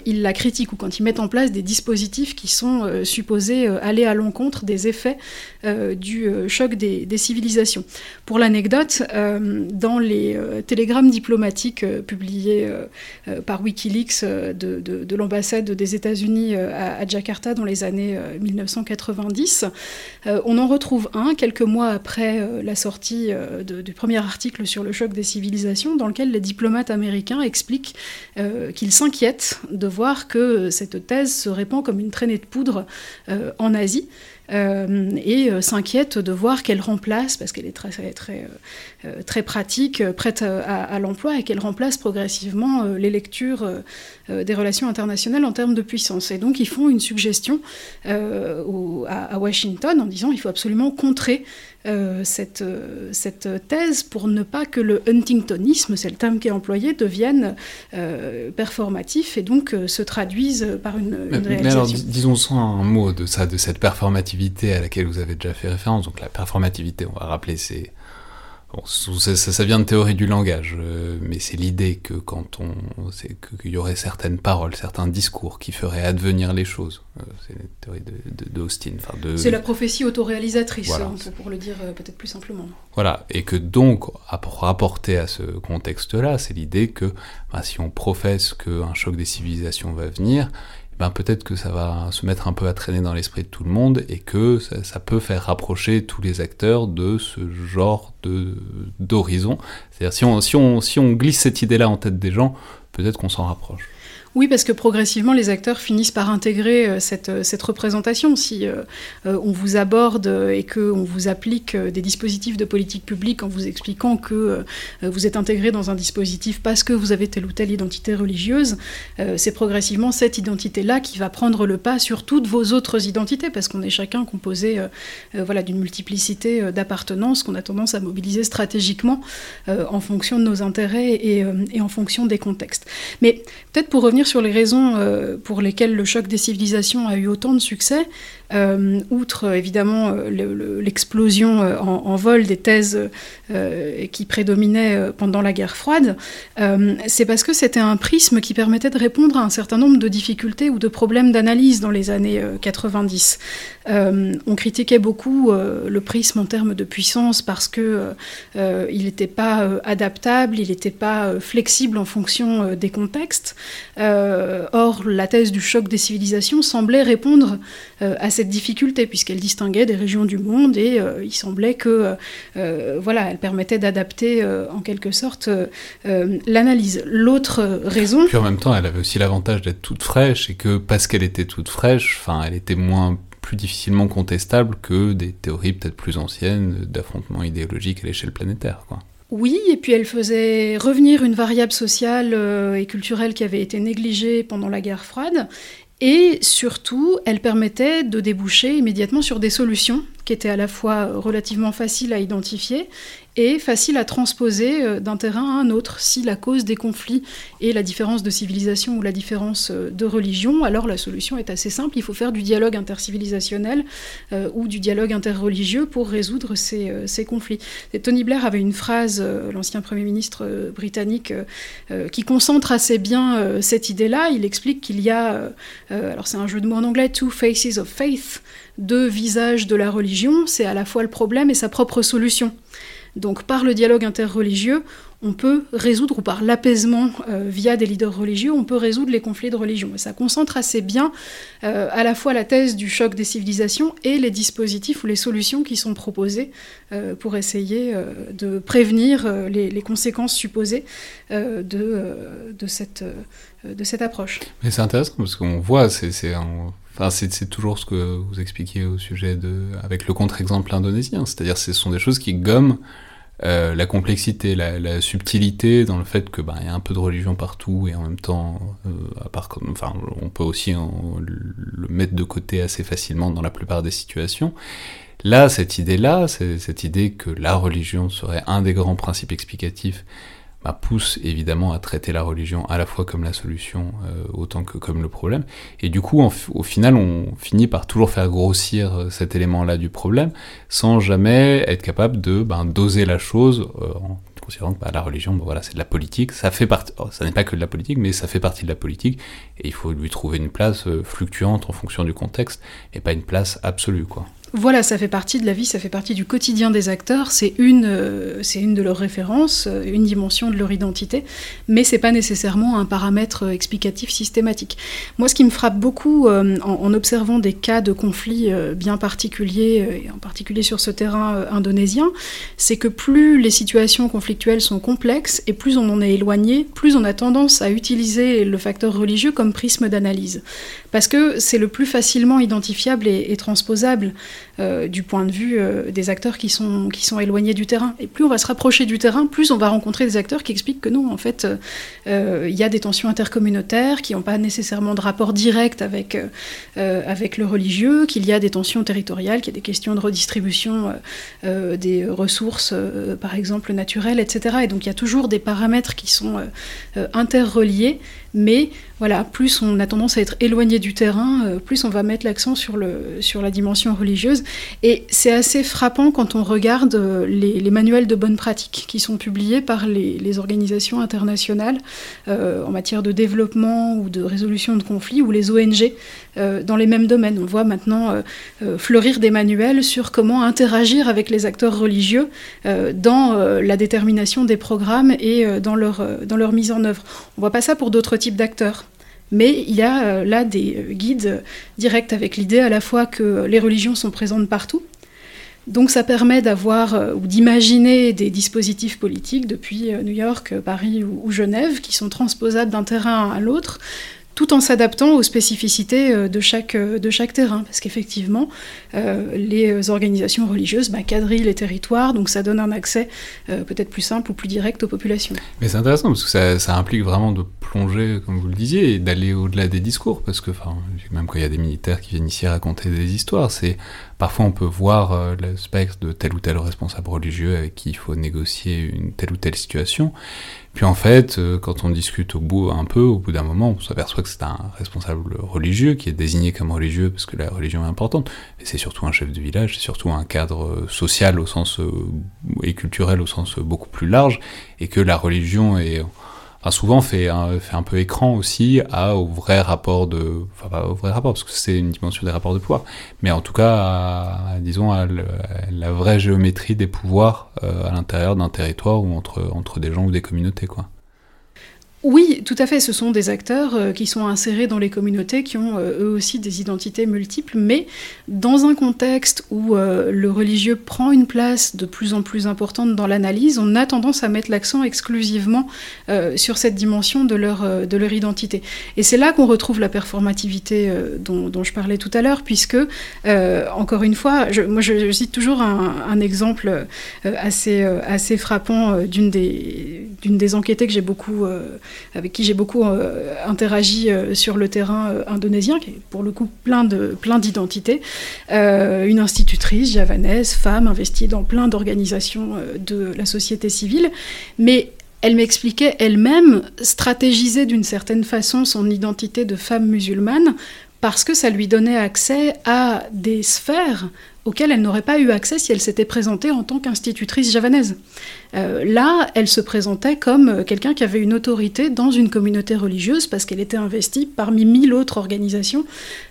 [0.05, 4.05] ils la critiquent ou quand ils mettent en place des dispositifs qui sont supposés aller
[4.05, 5.17] à l'encontre des effets
[5.63, 7.83] du choc des, civilisations.
[8.25, 12.67] Pour l'anecdote, euh, dans les euh, télégrammes diplomatiques euh, publiés
[13.45, 19.65] par Wikileaks de, l'ambassade des États-Unis à, Jakarta dans les années 1990,
[20.25, 23.29] on en retrouve un quelques mois après la sortie
[23.65, 27.95] du premier article sur le choc des civilisations, dans lequel les diplomates américains expliquent
[28.79, 32.85] qu'ils s'inquiètent de voir que cette thèse se répand comme une traînée de poudre
[33.57, 34.07] en Asie.
[34.51, 38.47] Euh, et euh, s'inquiète de voir qu'elle remplace, parce qu'elle est très, très,
[39.05, 43.67] euh, très pratique, prête à, l'emploi, et qu'elle remplace progressivement les lectures
[44.29, 46.31] des relations internationales en termes de puissance.
[46.31, 47.61] Et donc ils font une suggestion
[48.05, 51.43] à, Washington en disant il faut absolument contrer
[52.23, 52.63] cette,
[53.11, 57.55] cette, thèse pour ne pas que le huntingtonisme, c'est le terme qui est employé, devienne
[58.55, 61.63] performatif et donc se traduise par une, une réalisation.
[61.63, 65.53] Mais alors, disons un mot de ça, de cette performativité à laquelle vous avez déjà
[65.53, 67.91] fait référence, donc la performativité, on va rappeler, c'est
[68.71, 72.75] Bon, ça, ça, vient de théorie du langage, euh, mais c'est l'idée que quand on,
[73.11, 77.01] c'est qu'il y aurait certaines paroles, certains discours qui feraient advenir les choses.
[77.19, 78.03] Euh, c'est la théorie
[78.51, 78.91] d'Austin.
[79.23, 82.69] De, c'est la prophétie autoréalisatrice, hein, pour le dire euh, peut-être plus simplement.
[82.93, 87.11] Voilà, et que donc, rapporté à ce contexte-là, c'est l'idée que
[87.51, 90.51] bah, si on professe qu'un choc des civilisations va venir,
[90.99, 93.63] ben peut-être que ça va se mettre un peu à traîner dans l'esprit de tout
[93.63, 98.13] le monde et que ça, peut faire rapprocher tous les acteurs de ce genre
[98.99, 99.57] d'horizon.
[99.91, 102.53] C'est-à-dire si on, si, on, si on glisse cette idée-là en tête des gens,
[102.91, 103.87] peut-être qu'on s'en rapproche.
[104.35, 108.35] Oui, parce que progressivement, les acteurs finissent par intégrer euh, cette, euh, cette, représentation.
[108.35, 108.83] Si euh,
[109.25, 114.17] on vous aborde et qu'on vous applique des dispositifs de politique publique en vous expliquant
[114.17, 114.63] que
[115.01, 118.77] vous êtes intégré dans un dispositif parce que vous avez telle ou telle identité religieuse,
[119.37, 123.67] c'est progressivement cette identité-là qui va prendre le pas sur toutes vos autres identités, parce
[123.67, 124.79] qu'on est chacun composé
[125.33, 129.21] voilà, d'une multiplicité d'appartenances qu'on a tendance à mobiliser stratégiquement
[129.67, 132.85] en fonction de nos intérêts et, et en fonction des contextes.
[133.21, 137.15] Mais peut-être pour revenir sur les raisons euh, pour lesquelles le choc des civilisations a
[137.15, 138.07] eu autant de succès,
[138.53, 143.09] euh, outre évidemment euh, l'explosion en, vol des thèses
[144.11, 146.17] qui prédominaient pendant la guerre froide,
[147.07, 150.07] c'est parce que c'était un prisme qui permettait de répondre à un certain nombre de
[150.07, 153.39] difficultés ou de problèmes d'analyse dans les années 90.
[153.87, 158.13] on critiquait beaucoup le prisme en termes de puissance parce que
[158.55, 163.55] il n'était pas adaptable, il n'était pas flexible en fonction des contextes.
[163.99, 167.57] Euh, or, la thèse du choc des civilisations semblait répondre
[168.01, 172.15] euh, à cette difficulté, puisqu'elle distinguait des régions du monde et euh, il semblait que,
[172.55, 175.49] voilà, elle permettait d'adapter en quelque sorte
[176.05, 177.03] l'analyse.
[177.05, 178.25] L'autre raison.
[178.27, 181.23] Puis en même temps, elle avait aussi l'avantage d'être toute fraîche et que parce qu'elle
[181.23, 186.17] était toute fraîche, enfin, elle était moins plus difficilement contestable que des théories peut-être plus
[186.17, 188.99] anciennes d'affrontements idéologiques à l'échelle planétaire, quoi.
[189.31, 193.79] Oui, et puis elle faisait revenir une variable sociale euh, et culturelle qui avait été
[193.79, 195.47] négligée pendant la guerre froide.
[196.01, 201.07] Et surtout, elle permettait de déboucher immédiatement sur des solutions qui étaient à la fois
[201.07, 202.87] relativement faciles à identifier
[203.35, 205.99] et facile à transposer euh, d'un terrain à un autre.
[205.99, 207.23] Si la cause des conflits
[207.61, 211.49] est la différence de civilisation ou la différence euh, de religion, alors la solution est
[211.49, 211.97] assez simple.
[211.97, 213.85] Il faut faire du dialogue intercivilisationnel
[214.33, 217.59] euh, ou du dialogue interreligieux pour résoudre ces, ces conflits.
[218.03, 221.33] Tony Blair avait une phrase, l'ancien Premier ministre britannique,
[222.11, 224.29] qui concentre assez bien cette idée-là.
[224.29, 225.51] Il explique qu'il y a,
[225.89, 228.41] alors c'est un jeu de mots en anglais, two faces of faith,
[228.79, 232.51] deux visages de la religion, c'est à la fois le problème et sa propre solution.
[233.15, 234.83] Donc par le dialogue interreligieux,
[235.21, 239.19] on peut résoudre, ou par l'apaisement euh, via des leaders religieux, on peut résoudre les
[239.19, 239.91] conflits de religion.
[239.93, 241.11] Et ça concentre assez bien
[241.63, 245.17] euh, à la fois la thèse du choc des civilisations et les dispositifs ou les
[245.17, 246.51] solutions qui sont proposées
[246.93, 247.93] euh, pour essayer
[248.31, 250.83] de prévenir les, conséquences supposées
[251.29, 253.03] de, de, cette,
[253.63, 254.39] de cette approche.
[254.63, 256.11] Mais c'est intéressant parce qu'on voit, c'est
[256.97, 261.57] Enfin, c'est toujours ce que vous expliquiez au sujet de, avec le contre-exemple indonésien, c'est-à-dire
[261.57, 262.77] ce sont des choses qui gomment
[263.43, 266.99] euh, la complexité, la, subtilité dans le fait que bah, y a un peu de
[266.99, 268.89] religion partout et en même temps, euh,
[269.23, 273.81] à part, enfin, on peut aussi le mettre de côté assez facilement dans la plupart
[273.81, 274.53] des situations.
[275.23, 280.05] Là, cette idée-là, cette idée que la religion serait un des grands principes explicatifs
[280.63, 284.63] bah, pousse évidemment à traiter la religion à la fois comme la solution euh, autant
[284.63, 285.43] que comme le problème.
[285.79, 289.89] Et du coup, au final, on finit par toujours faire grossir euh, cet élément-là du
[289.89, 290.31] problème
[290.67, 295.01] sans jamais être capable de ben, doser la chose euh, en considérant que bah, la
[295.01, 296.33] religion, voilà, c'est de la politique.
[296.33, 298.63] Ça fait partie, oh, ça n'est pas que de la politique, mais ça fait partie
[298.63, 299.19] de la politique
[299.59, 302.61] et il faut lui trouver une place fluctuante en fonction du contexte
[302.93, 304.25] et pas une place absolue, quoi.
[304.53, 307.53] Voilà, ça fait partie de la vie, ça fait partie du quotidien des acteurs, c'est
[307.59, 311.23] une, euh, une de leurs références, euh, une dimension de leur identité,
[311.67, 314.77] mais c'est pas nécessairement un paramètre euh, explicatif systématique.
[315.19, 320.11] Moi, ce qui me frappe beaucoup en, observant des cas de conflits bien particuliers, et
[320.11, 322.09] en particulier sur ce terrain indonésien,
[322.57, 326.95] c'est que plus les situations conflictuelles sont complexes et plus on en est éloigné, plus
[326.95, 330.41] on a tendance à utiliser le facteur religieux comme prisme d'analyse,
[330.91, 334.13] parce que c'est le plus facilement identifiable et transposable.
[334.59, 337.95] Euh, du point de vue euh, des acteurs qui sont, qui sont éloignés du terrain.
[337.97, 340.51] Et plus on va se rapprocher du terrain, plus on va rencontrer des acteurs qui
[340.51, 341.47] expliquent que non, en fait,
[342.07, 346.17] euh, il y a des tensions intercommunautaires qui n'ont pas nécessairement de rapport direct avec,
[346.75, 349.99] avec le religieux, qu'il y a des tensions territoriales, qu'il y a des questions de
[349.99, 350.93] redistribution
[351.43, 352.73] des ressources,
[353.21, 354.57] par exemple naturelles, etc.
[354.63, 356.41] Et donc il y a toujours des paramètres qui sont
[357.13, 357.99] interreliés
[358.33, 358.69] mais
[358.99, 362.25] voilà, plus on a tendance à être éloigné du terrain, euh, plus on va mettre
[362.25, 364.43] l'accent sur, la dimension religieuse.
[364.83, 369.17] Et c'est assez frappant quand on regarde euh, les, manuels de bonne pratique qui sont
[369.17, 371.77] publiés par les, organisations internationales
[372.27, 375.91] euh, en matière de développement ou de résolution de conflits, ou les ONG
[376.35, 377.37] dans les mêmes domaines.
[377.39, 378.23] On voit maintenant
[378.77, 382.29] fleurir des manuels sur comment interagir avec les acteurs religieux
[382.63, 387.03] dans la détermination des programmes et dans, leur, dans leur mise en œuvre.
[387.37, 388.88] On voit pas ça pour d'autres type d'acteurs.
[389.31, 391.43] Mais il y a euh, là des euh, guides
[391.77, 394.81] directs avec l'idée à la fois que les religions sont présentes partout.
[395.67, 401.29] Donc ça permet d'avoir euh, ou d'imaginer des dispositifs politiques depuis New York, Paris ou
[401.31, 403.79] Genève qui sont transposables d'un terrain à l'autre
[404.39, 407.63] tout en s'adaptant aux spécificités euh, de chaque, euh, de chaque terrain.
[407.63, 408.47] Parce qu'effectivement,
[408.93, 413.09] euh, les organisations religieuses bah, quadrillent les territoires, donc ça donne un accès
[413.47, 415.35] peut-être plus simple ou plus direct aux populations.
[415.59, 418.99] Mais c'est intéressant parce que ça, implique vraiment de plonger, comme vous le disiez, et
[418.99, 420.21] d'aller au-delà des discours.
[420.21, 420.51] Parce que
[421.11, 423.77] même quand il y a des militaires qui viennent ici raconter des histoires, c'est
[424.17, 427.97] parfois on peut voir le spectre de tel ou tel responsable religieux avec qui il
[427.97, 430.13] faut négocier une telle ou telle situation.
[430.73, 433.75] Puis en fait, euh, quand on discute au bout un peu, au bout d'un moment,
[433.77, 437.49] on s'aperçoit que c'est un responsable religieux qui est désigné comme religieux parce que la
[437.49, 438.29] religion est importante.
[438.59, 441.91] Mais c'est surtout un chef de village, c'est surtout un cadre social au sens euh,
[442.63, 444.39] et culturel au sens beaucoup plus large,
[444.79, 446.01] et que la religion est
[446.69, 450.45] souvent fait un, fait un peu écran aussi à, au vrai rapport de.
[450.53, 452.83] Enfin, pas au vrai rapport, parce que c'est une dimension des rapports de pouvoir,
[453.21, 455.07] mais en tout cas, à, disons, à,
[455.71, 460.05] la vraie géométrie des pouvoirs euh, à l'intérieur d'un territoire ou entre, entre des gens
[460.05, 460.87] ou des communautés, quoi.
[462.03, 462.79] Oui, tout à fait.
[462.79, 466.09] Ce sont des acteurs euh, qui sont insérés dans les communautés, qui ont euh, eux
[466.09, 467.87] aussi des identités multiples, mais
[468.29, 472.95] dans un contexte où euh, le religieux prend une place de plus en plus importante
[472.95, 475.67] dans l'analyse, on a tendance à mettre l'accent exclusivement
[476.35, 478.61] sur cette dimension de leur, de leur identité.
[478.97, 482.77] Et c'est là qu'on retrouve la performativité dont, je parlais tout à l'heure, puisque,
[483.75, 486.87] encore une fois, je, moi cite toujours un, un exemple
[487.23, 491.45] assez, assez frappant d'une des, d'une des enquêtées que j'ai beaucoup
[492.15, 496.23] avec qui j'ai beaucoup euh, interagi euh, sur le terrain euh, indonésien, qui est pour
[496.23, 498.01] le coup plein de plein d'identités.
[498.49, 504.11] une institutrice javanaise, femme, investie dans plein d'organisations de la société civile,
[504.57, 510.55] mais elle m'expliquait elle-même stratégiser d'une certaine façon son identité de femme musulmane
[511.01, 514.09] parce que ça lui donnait accès à des sphères
[514.45, 517.97] auquel elle n'aurait pas eu accès si elle s'était présentée en tant qu'institutrice javanaise.
[518.55, 522.75] Euh, là, elle se présentait comme euh, quelqu'un qui avait une autorité dans une communauté
[522.75, 525.85] religieuse parce qu'elle était investie parmi mille autres organisations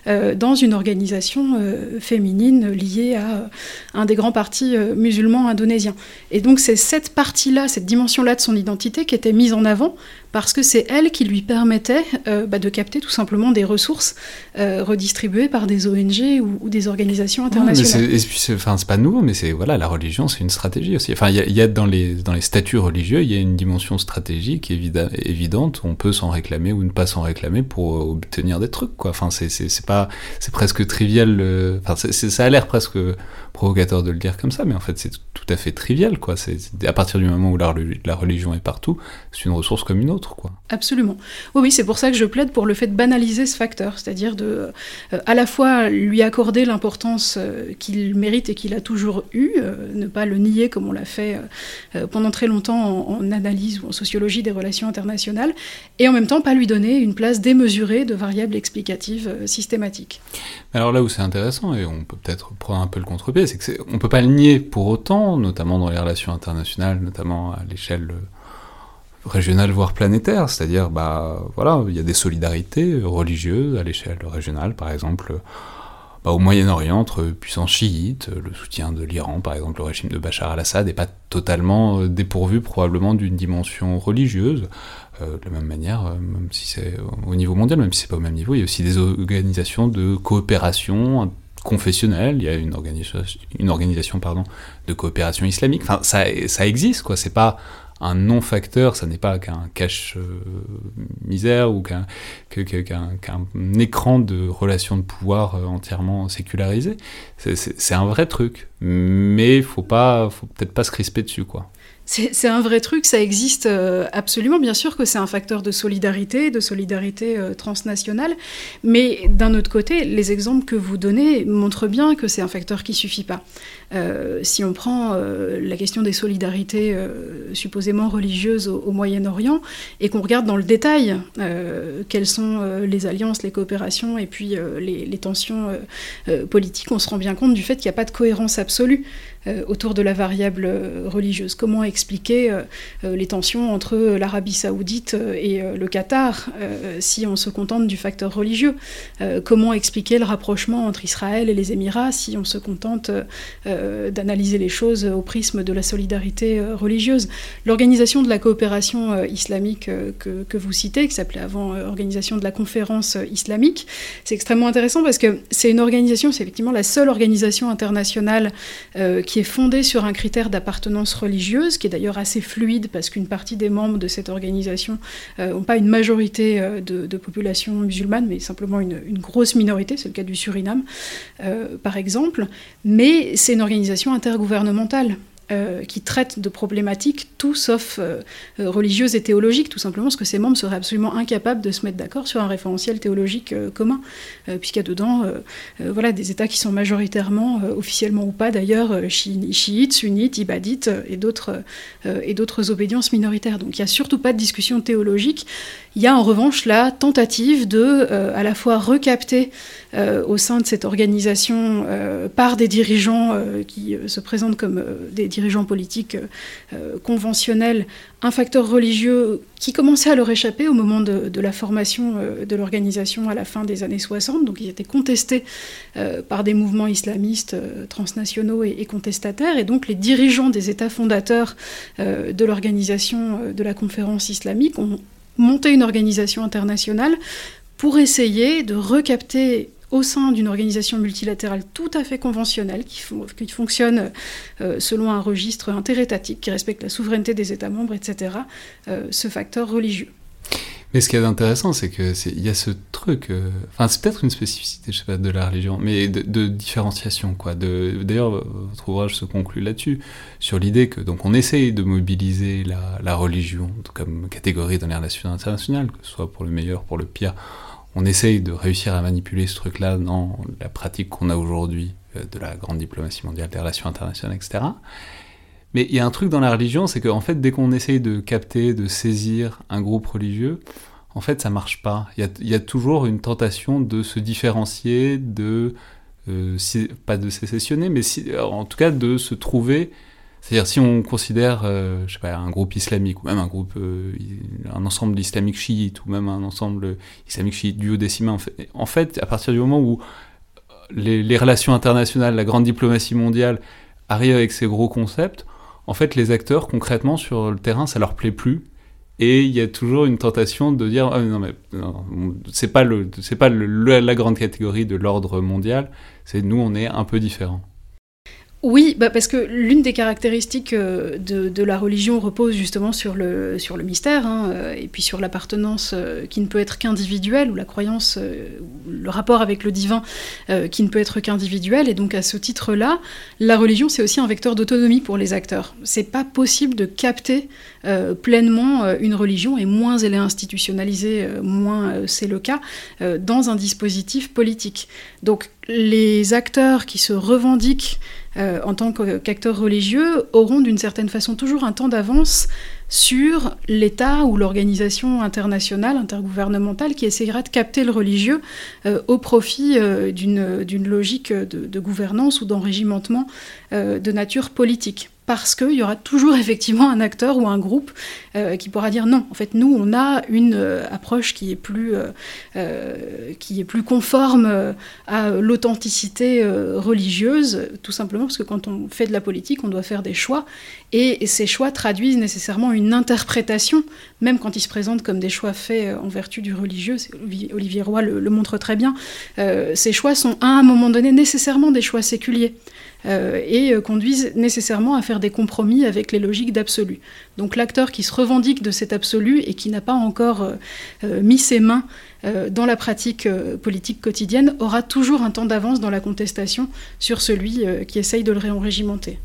[0.07, 1.59] euh, dans une organisation
[1.99, 3.49] féminine liée à
[3.93, 5.95] un des grands partis musulmans indonésiens.
[6.31, 9.95] Et donc c'est cette partie-là, cette dimension-là de son identité qui était mise en avant
[10.31, 14.15] parce que c'est elle qui lui permettait bah, de capter tout simplement des ressources
[14.55, 18.09] redistribuées par des ONG ou, des organisations internationales.
[18.53, 21.11] enfin, c'est pas nouveau, mais c'est voilà, la religion, c'est une stratégie aussi.
[21.11, 23.97] Enfin, il y, a dans les dans les statuts religieux, il y a une dimension
[23.97, 25.81] stratégique évidente.
[25.83, 29.11] On peut s'en réclamer ou ne pas s'en réclamer pour obtenir des trucs, quoi.
[29.11, 31.37] Enfin, c'est presque trivial.
[31.39, 32.97] Euh, enfin, ça a l'air presque
[33.59, 36.37] provocateur de le dire comme ça, mais en fait, c'est tout à fait trivial, quoi.
[36.37, 36.57] C'est
[36.87, 38.97] à partir du moment où la, la religion est partout,
[39.33, 40.51] c'est une ressource comme une autre, quoi.
[40.69, 41.17] Absolument.
[41.55, 43.99] Oui, oui, c'est pour ça que je plaide pour le fait de banaliser ce facteur,
[43.99, 44.71] c'est-à-dire de,
[45.11, 49.51] euh, à la fois lui accorder l'importance euh, qu'il mérite et qu'il a toujours eu,
[49.93, 51.37] ne pas le nier comme on l'a fait
[51.95, 55.53] euh, pendant très longtemps en, analyse ou en sociologie des relations internationales,
[55.97, 60.21] et en même temps pas lui donner une place démesurée de variables explicatives euh, systématiques.
[60.73, 63.77] Alors là où c'est intéressant, et on peut peut-être prendre un peu le contre-pied, c'est
[63.77, 67.63] qu'on ne peut pas le nier pour autant, notamment dans les relations internationales, notamment à
[67.69, 73.83] l'échelle euh, régionale voire planétaire, c'est-à-dire bah voilà, il y a des solidarités religieuses à
[73.83, 75.41] l'échelle régionale, par exemple
[76.23, 80.17] bah, au Moyen-Orient, entre puissances chiites, le soutien de l'Iran, par exemple, le régime de
[80.17, 84.67] Bachar al-Assad, n'est pas totalement euh, dépourvu probablement d'une dimension religieuse.
[85.21, 88.09] Euh, de la même manière, euh, même si c'est au niveau mondial, même si c'est
[88.09, 91.31] pas au même niveau, il y a aussi des organisations de coopération
[91.63, 93.21] confessionnelle, il y a une organisation,
[93.57, 94.43] une organisation pardon,
[94.87, 95.81] de coopération islamique.
[95.83, 97.17] Enfin, ça, ça existe, quoi.
[97.17, 97.57] C'est pas
[98.01, 102.05] un non-facteur, ça n'est pas qu'un cache-misère ou qu'un
[103.77, 106.95] écran de relations de pouvoir euh, entièrement sécularisé.
[107.37, 111.69] C'est un vrai truc, mais faut pas, faut peut-être pas se crisper dessus, quoi.
[112.11, 114.57] C'est un vrai truc, ça existe euh, absolument.
[114.57, 118.35] Bien sûr que c'est un facteur de solidarité, de solidarité euh, transnationale,
[118.83, 122.81] mais d'un autre côté, les exemples que vous donnez montrent bien que c'est un facteur
[122.81, 123.43] qui suffit pas.
[123.93, 126.95] Euh, si on prend la question des solidarités
[127.53, 129.61] supposément religieuses au, Moyen-Orient
[129.99, 131.15] et qu'on regarde dans le détail
[132.07, 135.69] quelles sont les alliances, les coopérations et puis les, tensions
[136.49, 139.05] politiques, on se rend bien compte du fait qu'il n'y a pas de cohérence absolue.
[139.47, 141.55] Euh, autour de la variable euh, religieuse.
[141.55, 146.49] Comment expliquer euh, les tensions entre l'Arabie saoudite et le Qatar
[146.99, 148.75] si on se contente du facteur religieux?
[149.45, 153.11] Comment expliquer le rapprochement entre Israël et les Émirats si on se contente
[153.65, 157.29] d'analyser les choses au prisme de la solidarité religieuse?
[157.65, 162.51] L'organisation de la coopération islamique que, que, vous citez, qui s'appelait avant Organisation de la
[162.51, 163.87] conférence islamique,
[164.23, 168.51] c'est extrêmement intéressant parce que c'est une organisation, c'est effectivement la seule organisation internationale
[169.37, 173.55] est fondée sur un critère d'appartenance religieuse, qui est d'ailleurs assez fluide parce qu'une partie
[173.55, 174.97] des membres de cette organisation
[175.37, 180.07] n'ont euh, pas une majorité euh, de, population musulmane, mais simplement une, grosse minorité, c'est
[180.07, 180.83] le cas du Suriname
[181.43, 182.47] euh, par exemple.
[182.83, 185.17] Mais c'est une organisation intergouvernementale.
[185.51, 188.21] Euh, qui traite de problématiques tout sauf euh,
[188.59, 191.87] euh, religieuses et théologiques, tout simplement parce que ces membres seraient absolument incapables de se
[191.87, 193.99] mettre d'accord sur un référentiel théologique commun,
[194.59, 195.23] puisqu'il y a dedans
[195.79, 201.63] voilà, des États qui sont majoritairement, officiellement ou pas d'ailleurs, chiites, sunnites, ibadites et d'autres
[202.05, 203.57] et d'autres obédiences minoritaires.
[203.57, 205.47] Donc il n'y a surtout pas de discussion théologique.
[205.95, 209.51] Il y a en revanche la tentative de à la fois recapter
[209.95, 211.85] au sein de cette organisation
[212.35, 213.35] par des dirigeants
[213.67, 216.17] qui se présentent comme des dirigeants dirigeants politiques
[216.73, 217.85] euh, conventionnels
[218.21, 222.55] un facteur religieux qui commençait à leur échapper au moment de, la formation euh, de
[222.57, 224.43] l'organisation à la fin des années 60.
[224.43, 225.45] Donc ils étaient contestés
[225.95, 227.55] euh, par des mouvements islamistes
[227.87, 229.57] transnationaux et, contestataires.
[229.57, 231.55] Et donc les dirigeants des États fondateurs
[231.97, 234.99] de l'organisation de la conférence islamique ont
[235.37, 237.15] monté une organisation internationale
[237.77, 243.01] pour essayer de recapter au sein d'une organisation multilatérale tout à fait conventionnelle, qui,
[243.51, 244.11] fonctionne
[244.61, 248.35] euh, selon un registre interétatique, qui respecte la souveraineté des États membres, etc.,
[248.87, 250.09] euh, ce facteur religieux.
[250.93, 254.23] Mais ce qui est intéressant, c'est qu'il y a ce truc, euh, enfin c'est peut-être
[254.23, 257.53] une spécificité, je sais pas, de la religion, mais de, différenciation, quoi.
[257.53, 259.99] D'ailleurs, votre ouvrage se conclut là-dessus,
[260.39, 264.95] sur l'idée que donc on essaye de mobiliser la, la religion comme catégorie dans les
[264.95, 267.35] relations internationales, que ce soit pour le meilleur, pour le pire,
[267.99, 272.23] on essaye de réussir à manipuler ce truc-là dans la pratique qu'on a aujourd'hui euh,
[272.31, 274.63] de la grande diplomatie mondiale, des relations internationales, etc.
[275.73, 277.99] Mais il y a un truc dans la religion, c'est qu'en fait, dès qu'on essaye
[277.99, 280.61] de capter, de saisir un groupe religieux,
[281.13, 282.07] en fait, ça marche pas.
[282.17, 285.75] Il y a, toujours une tentation de se différencier, de
[287.07, 288.01] pas de sécessionner, mais
[288.39, 289.91] en tout cas de se trouver
[290.41, 294.13] c'est-à-dire si on considère, euh, un groupe islamique ou même un groupe, euh,
[294.73, 299.19] un ensemble islamique chiite ou même un ensemble islamique chiite duodécimain, en fait, en fait,
[299.21, 299.99] à partir du moment où
[300.91, 303.61] les, les, relations internationales, la grande diplomatie mondiale
[304.07, 305.45] arrivent avec ces gros concepts,
[305.87, 308.63] en fait, les acteurs concrètement sur le terrain, ça leur plaît plus.
[309.19, 311.53] Et il y a toujours une tentation de dire oh, non mais
[312.53, 315.91] c'est pas le c'est pas la grande catégorie de l'ordre mondial,
[316.23, 317.61] c'est nous on est un peu différents.
[318.61, 323.57] Oui, bah parce que l'une des caractéristiques euh, de, la religion repose justement sur le,
[323.57, 327.51] sur le mystère, hein, euh, et puis sur l'appartenance euh, qui ne peut être qu'individuelle,
[327.51, 330.01] ou la croyance, le rapport avec le divin
[330.71, 332.99] qui ne peut être qu'individuel, et donc à ce titre-là,
[333.39, 335.75] la religion c'est aussi un vecteur d'autonomie pour les acteurs.
[335.83, 337.47] C'est pas possible de capter
[338.21, 342.59] pleinement une religion, et moins elle est institutionnalisée, moins c'est le cas,
[343.19, 344.87] dans un dispositif politique.
[345.23, 347.99] Donc les acteurs qui se revendiquent
[348.37, 352.47] euh, en tant qu'acteurs religieux auront d'une certaine façon toujours un temps d'avance
[352.89, 358.41] sur l'État ou l'organisation internationale, intergouvernementale, qui essaiera de capter le religieux
[358.87, 363.27] euh, au profit euh, d'une logique de, gouvernance ou d'enrégimentement
[363.71, 367.91] de nature politique parce qu'il y aura toujours effectivement un acteur ou un groupe
[368.35, 369.27] euh, qui pourra dire non.
[369.29, 371.93] En fait, nous, on a une euh, approche qui est plus,
[372.55, 374.73] euh, qui est plus conforme
[375.05, 379.83] à l'authenticité religieuse, tout simplement parce que quand on fait de la politique, on doit
[379.83, 380.45] faire des choix,
[380.93, 383.83] et, ces choix traduisent nécessairement une interprétation,
[384.21, 386.95] même quand ils se présentent comme des choix faits en vertu du religieux.
[387.53, 388.95] Olivier Roy le, le montre très bien.
[389.37, 392.55] ces choix sont à un moment donné nécessairement des choix séculiers.
[393.05, 396.99] Euh, et euh, conduisent nécessairement à faire des compromis avec les logiques d'absolu.
[397.37, 400.41] Donc l'acteur qui se revendique de cet absolu et qui n'a pas encore
[401.05, 401.83] euh, mis ses mains
[402.51, 403.29] dans la pratique
[403.63, 406.67] politique quotidienne aura toujours un temps d'avance dans la contestation
[406.99, 409.19] sur celui qui essaye de le réenrégimenter.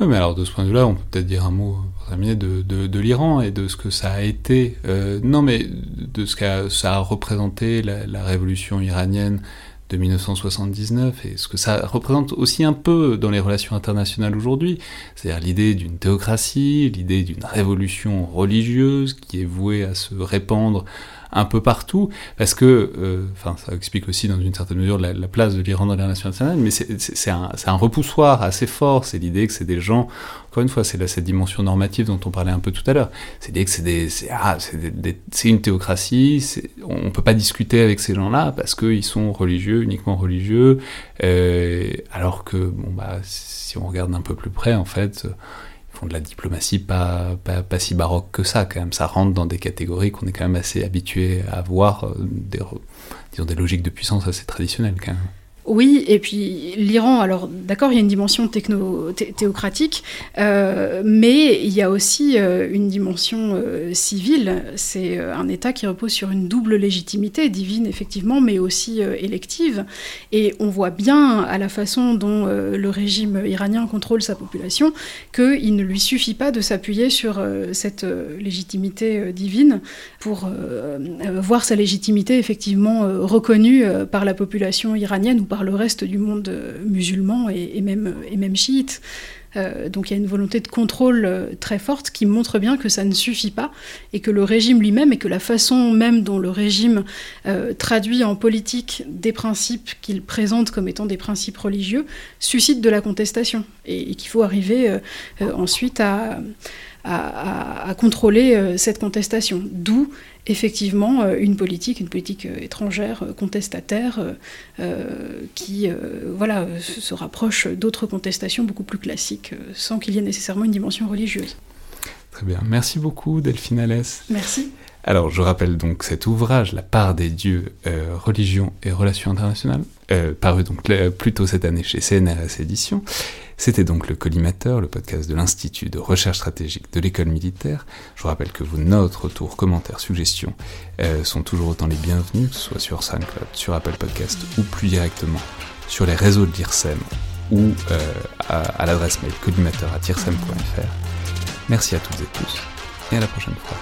[0.00, 1.76] Oui, mais alors de ce point de vue-là, on peut peut-être dire un mot
[2.10, 4.76] de, de, de l'Iran et de ce que ça a été,
[5.22, 9.42] non mais de ce que ça a représenté la, la révolution iranienne
[9.90, 14.78] de 1979 et ce que ça représente aussi un peu dans les relations internationales aujourd'hui,
[15.14, 20.84] c'est-à-dire l'idée d'une théocratie, l'idée d'une révolution religieuse qui est vouée à se répandre
[21.32, 23.26] un peu partout, parce que, euh,
[23.56, 26.58] ça explique aussi dans une certaine mesure la, place de l'Iran dans les relations internationales,
[26.58, 30.08] mais c'est un, un, repoussoir assez fort, c'est l'idée que c'est des gens,
[30.50, 33.10] encore une fois, c'est cette dimension normative dont on parlait un peu tout à l'heure,
[33.38, 36.44] c'est l'idée que c'est des, ah, c'est une théocratie,
[36.84, 40.78] on ne peut pas discuter avec ces gens-là parce qu'ils sont religieux, uniquement religieux,
[41.22, 45.26] euh, alors que, bon, bah, si on regarde un peu plus près, en fait,
[46.06, 48.92] de la diplomatie pas, pas, pas, si baroque que ça, quand même.
[48.92, 52.60] Ça rentre dans des catégories qu'on est quand même assez habitué à voir, euh, des,
[53.32, 55.39] disons, des logiques de puissance assez traditionnelles, quand même.
[55.70, 60.02] Oui, et puis l'Iran, alors d'accord, il y a une dimension techno théocratique,
[60.36, 64.64] euh, mais il y a aussi euh, une dimension euh, civile.
[64.74, 69.84] C'est un État qui repose sur une double légitimité, divine effectivement, mais aussi élective.
[70.32, 74.92] Et on voit bien à la façon dont le régime iranien contrôle sa population
[75.32, 77.40] qu'il ne lui suffit pas de s'appuyer sur
[77.72, 78.04] cette
[78.40, 79.80] légitimité divine
[80.18, 80.50] pour
[81.40, 86.48] voir sa légitimité effectivement reconnue par la population iranienne ou par le reste du monde
[86.48, 89.00] euh, musulman et, même, chiite.
[89.56, 92.76] Euh, donc il y a une volonté de contrôle euh, très forte qui montre bien
[92.76, 93.72] que ça ne suffit pas
[94.12, 97.04] et que le régime lui-même et que la façon même dont le régime
[97.78, 102.06] traduit en politique des principes qu'il présente comme étant des principes religieux
[102.38, 104.98] suscite de la contestation et, qu'il faut arriver
[105.40, 106.40] ensuite à,
[107.02, 109.62] à, contrôler cette contestation.
[109.64, 110.12] D'où
[110.46, 114.20] effectivement euh, une politique, une politique euh, étrangère euh, contestataire
[115.54, 115.88] qui
[116.36, 121.08] voilà, se rapproche d'autres contestations beaucoup plus classiques sans qu'il y ait nécessairement une dimension
[121.08, 121.56] religieuse.
[122.30, 122.60] Très bien.
[122.66, 124.24] Merci beaucoup Delphine Alès.
[124.30, 124.70] Merci.
[125.04, 127.72] Alors, je rappelle donc cet ouvrage, La part des dieux,
[128.24, 129.82] religion et relations internationales,
[130.40, 130.82] paru donc
[131.18, 133.02] plus tôt cette année chez CNRS Éditions.
[133.60, 137.84] C'était donc le Collimateur, le podcast de l'Institut de recherche stratégique de l'école militaire.
[138.16, 140.54] Je vous rappelle que vos notes, retours, commentaires, suggestions
[141.02, 144.62] euh, sont toujours autant les bienvenus, que ce soit sur SoundCloud, sur Apple Podcast ou
[144.62, 145.42] plus directement
[145.88, 146.98] sur les réseaux de l'IRSEM
[147.50, 148.14] ou euh,
[148.48, 150.80] à, l'adresse mail collimateur.tirsem.fr.
[151.68, 152.56] Merci à toutes et tous
[153.12, 153.76] et à la prochaine fois.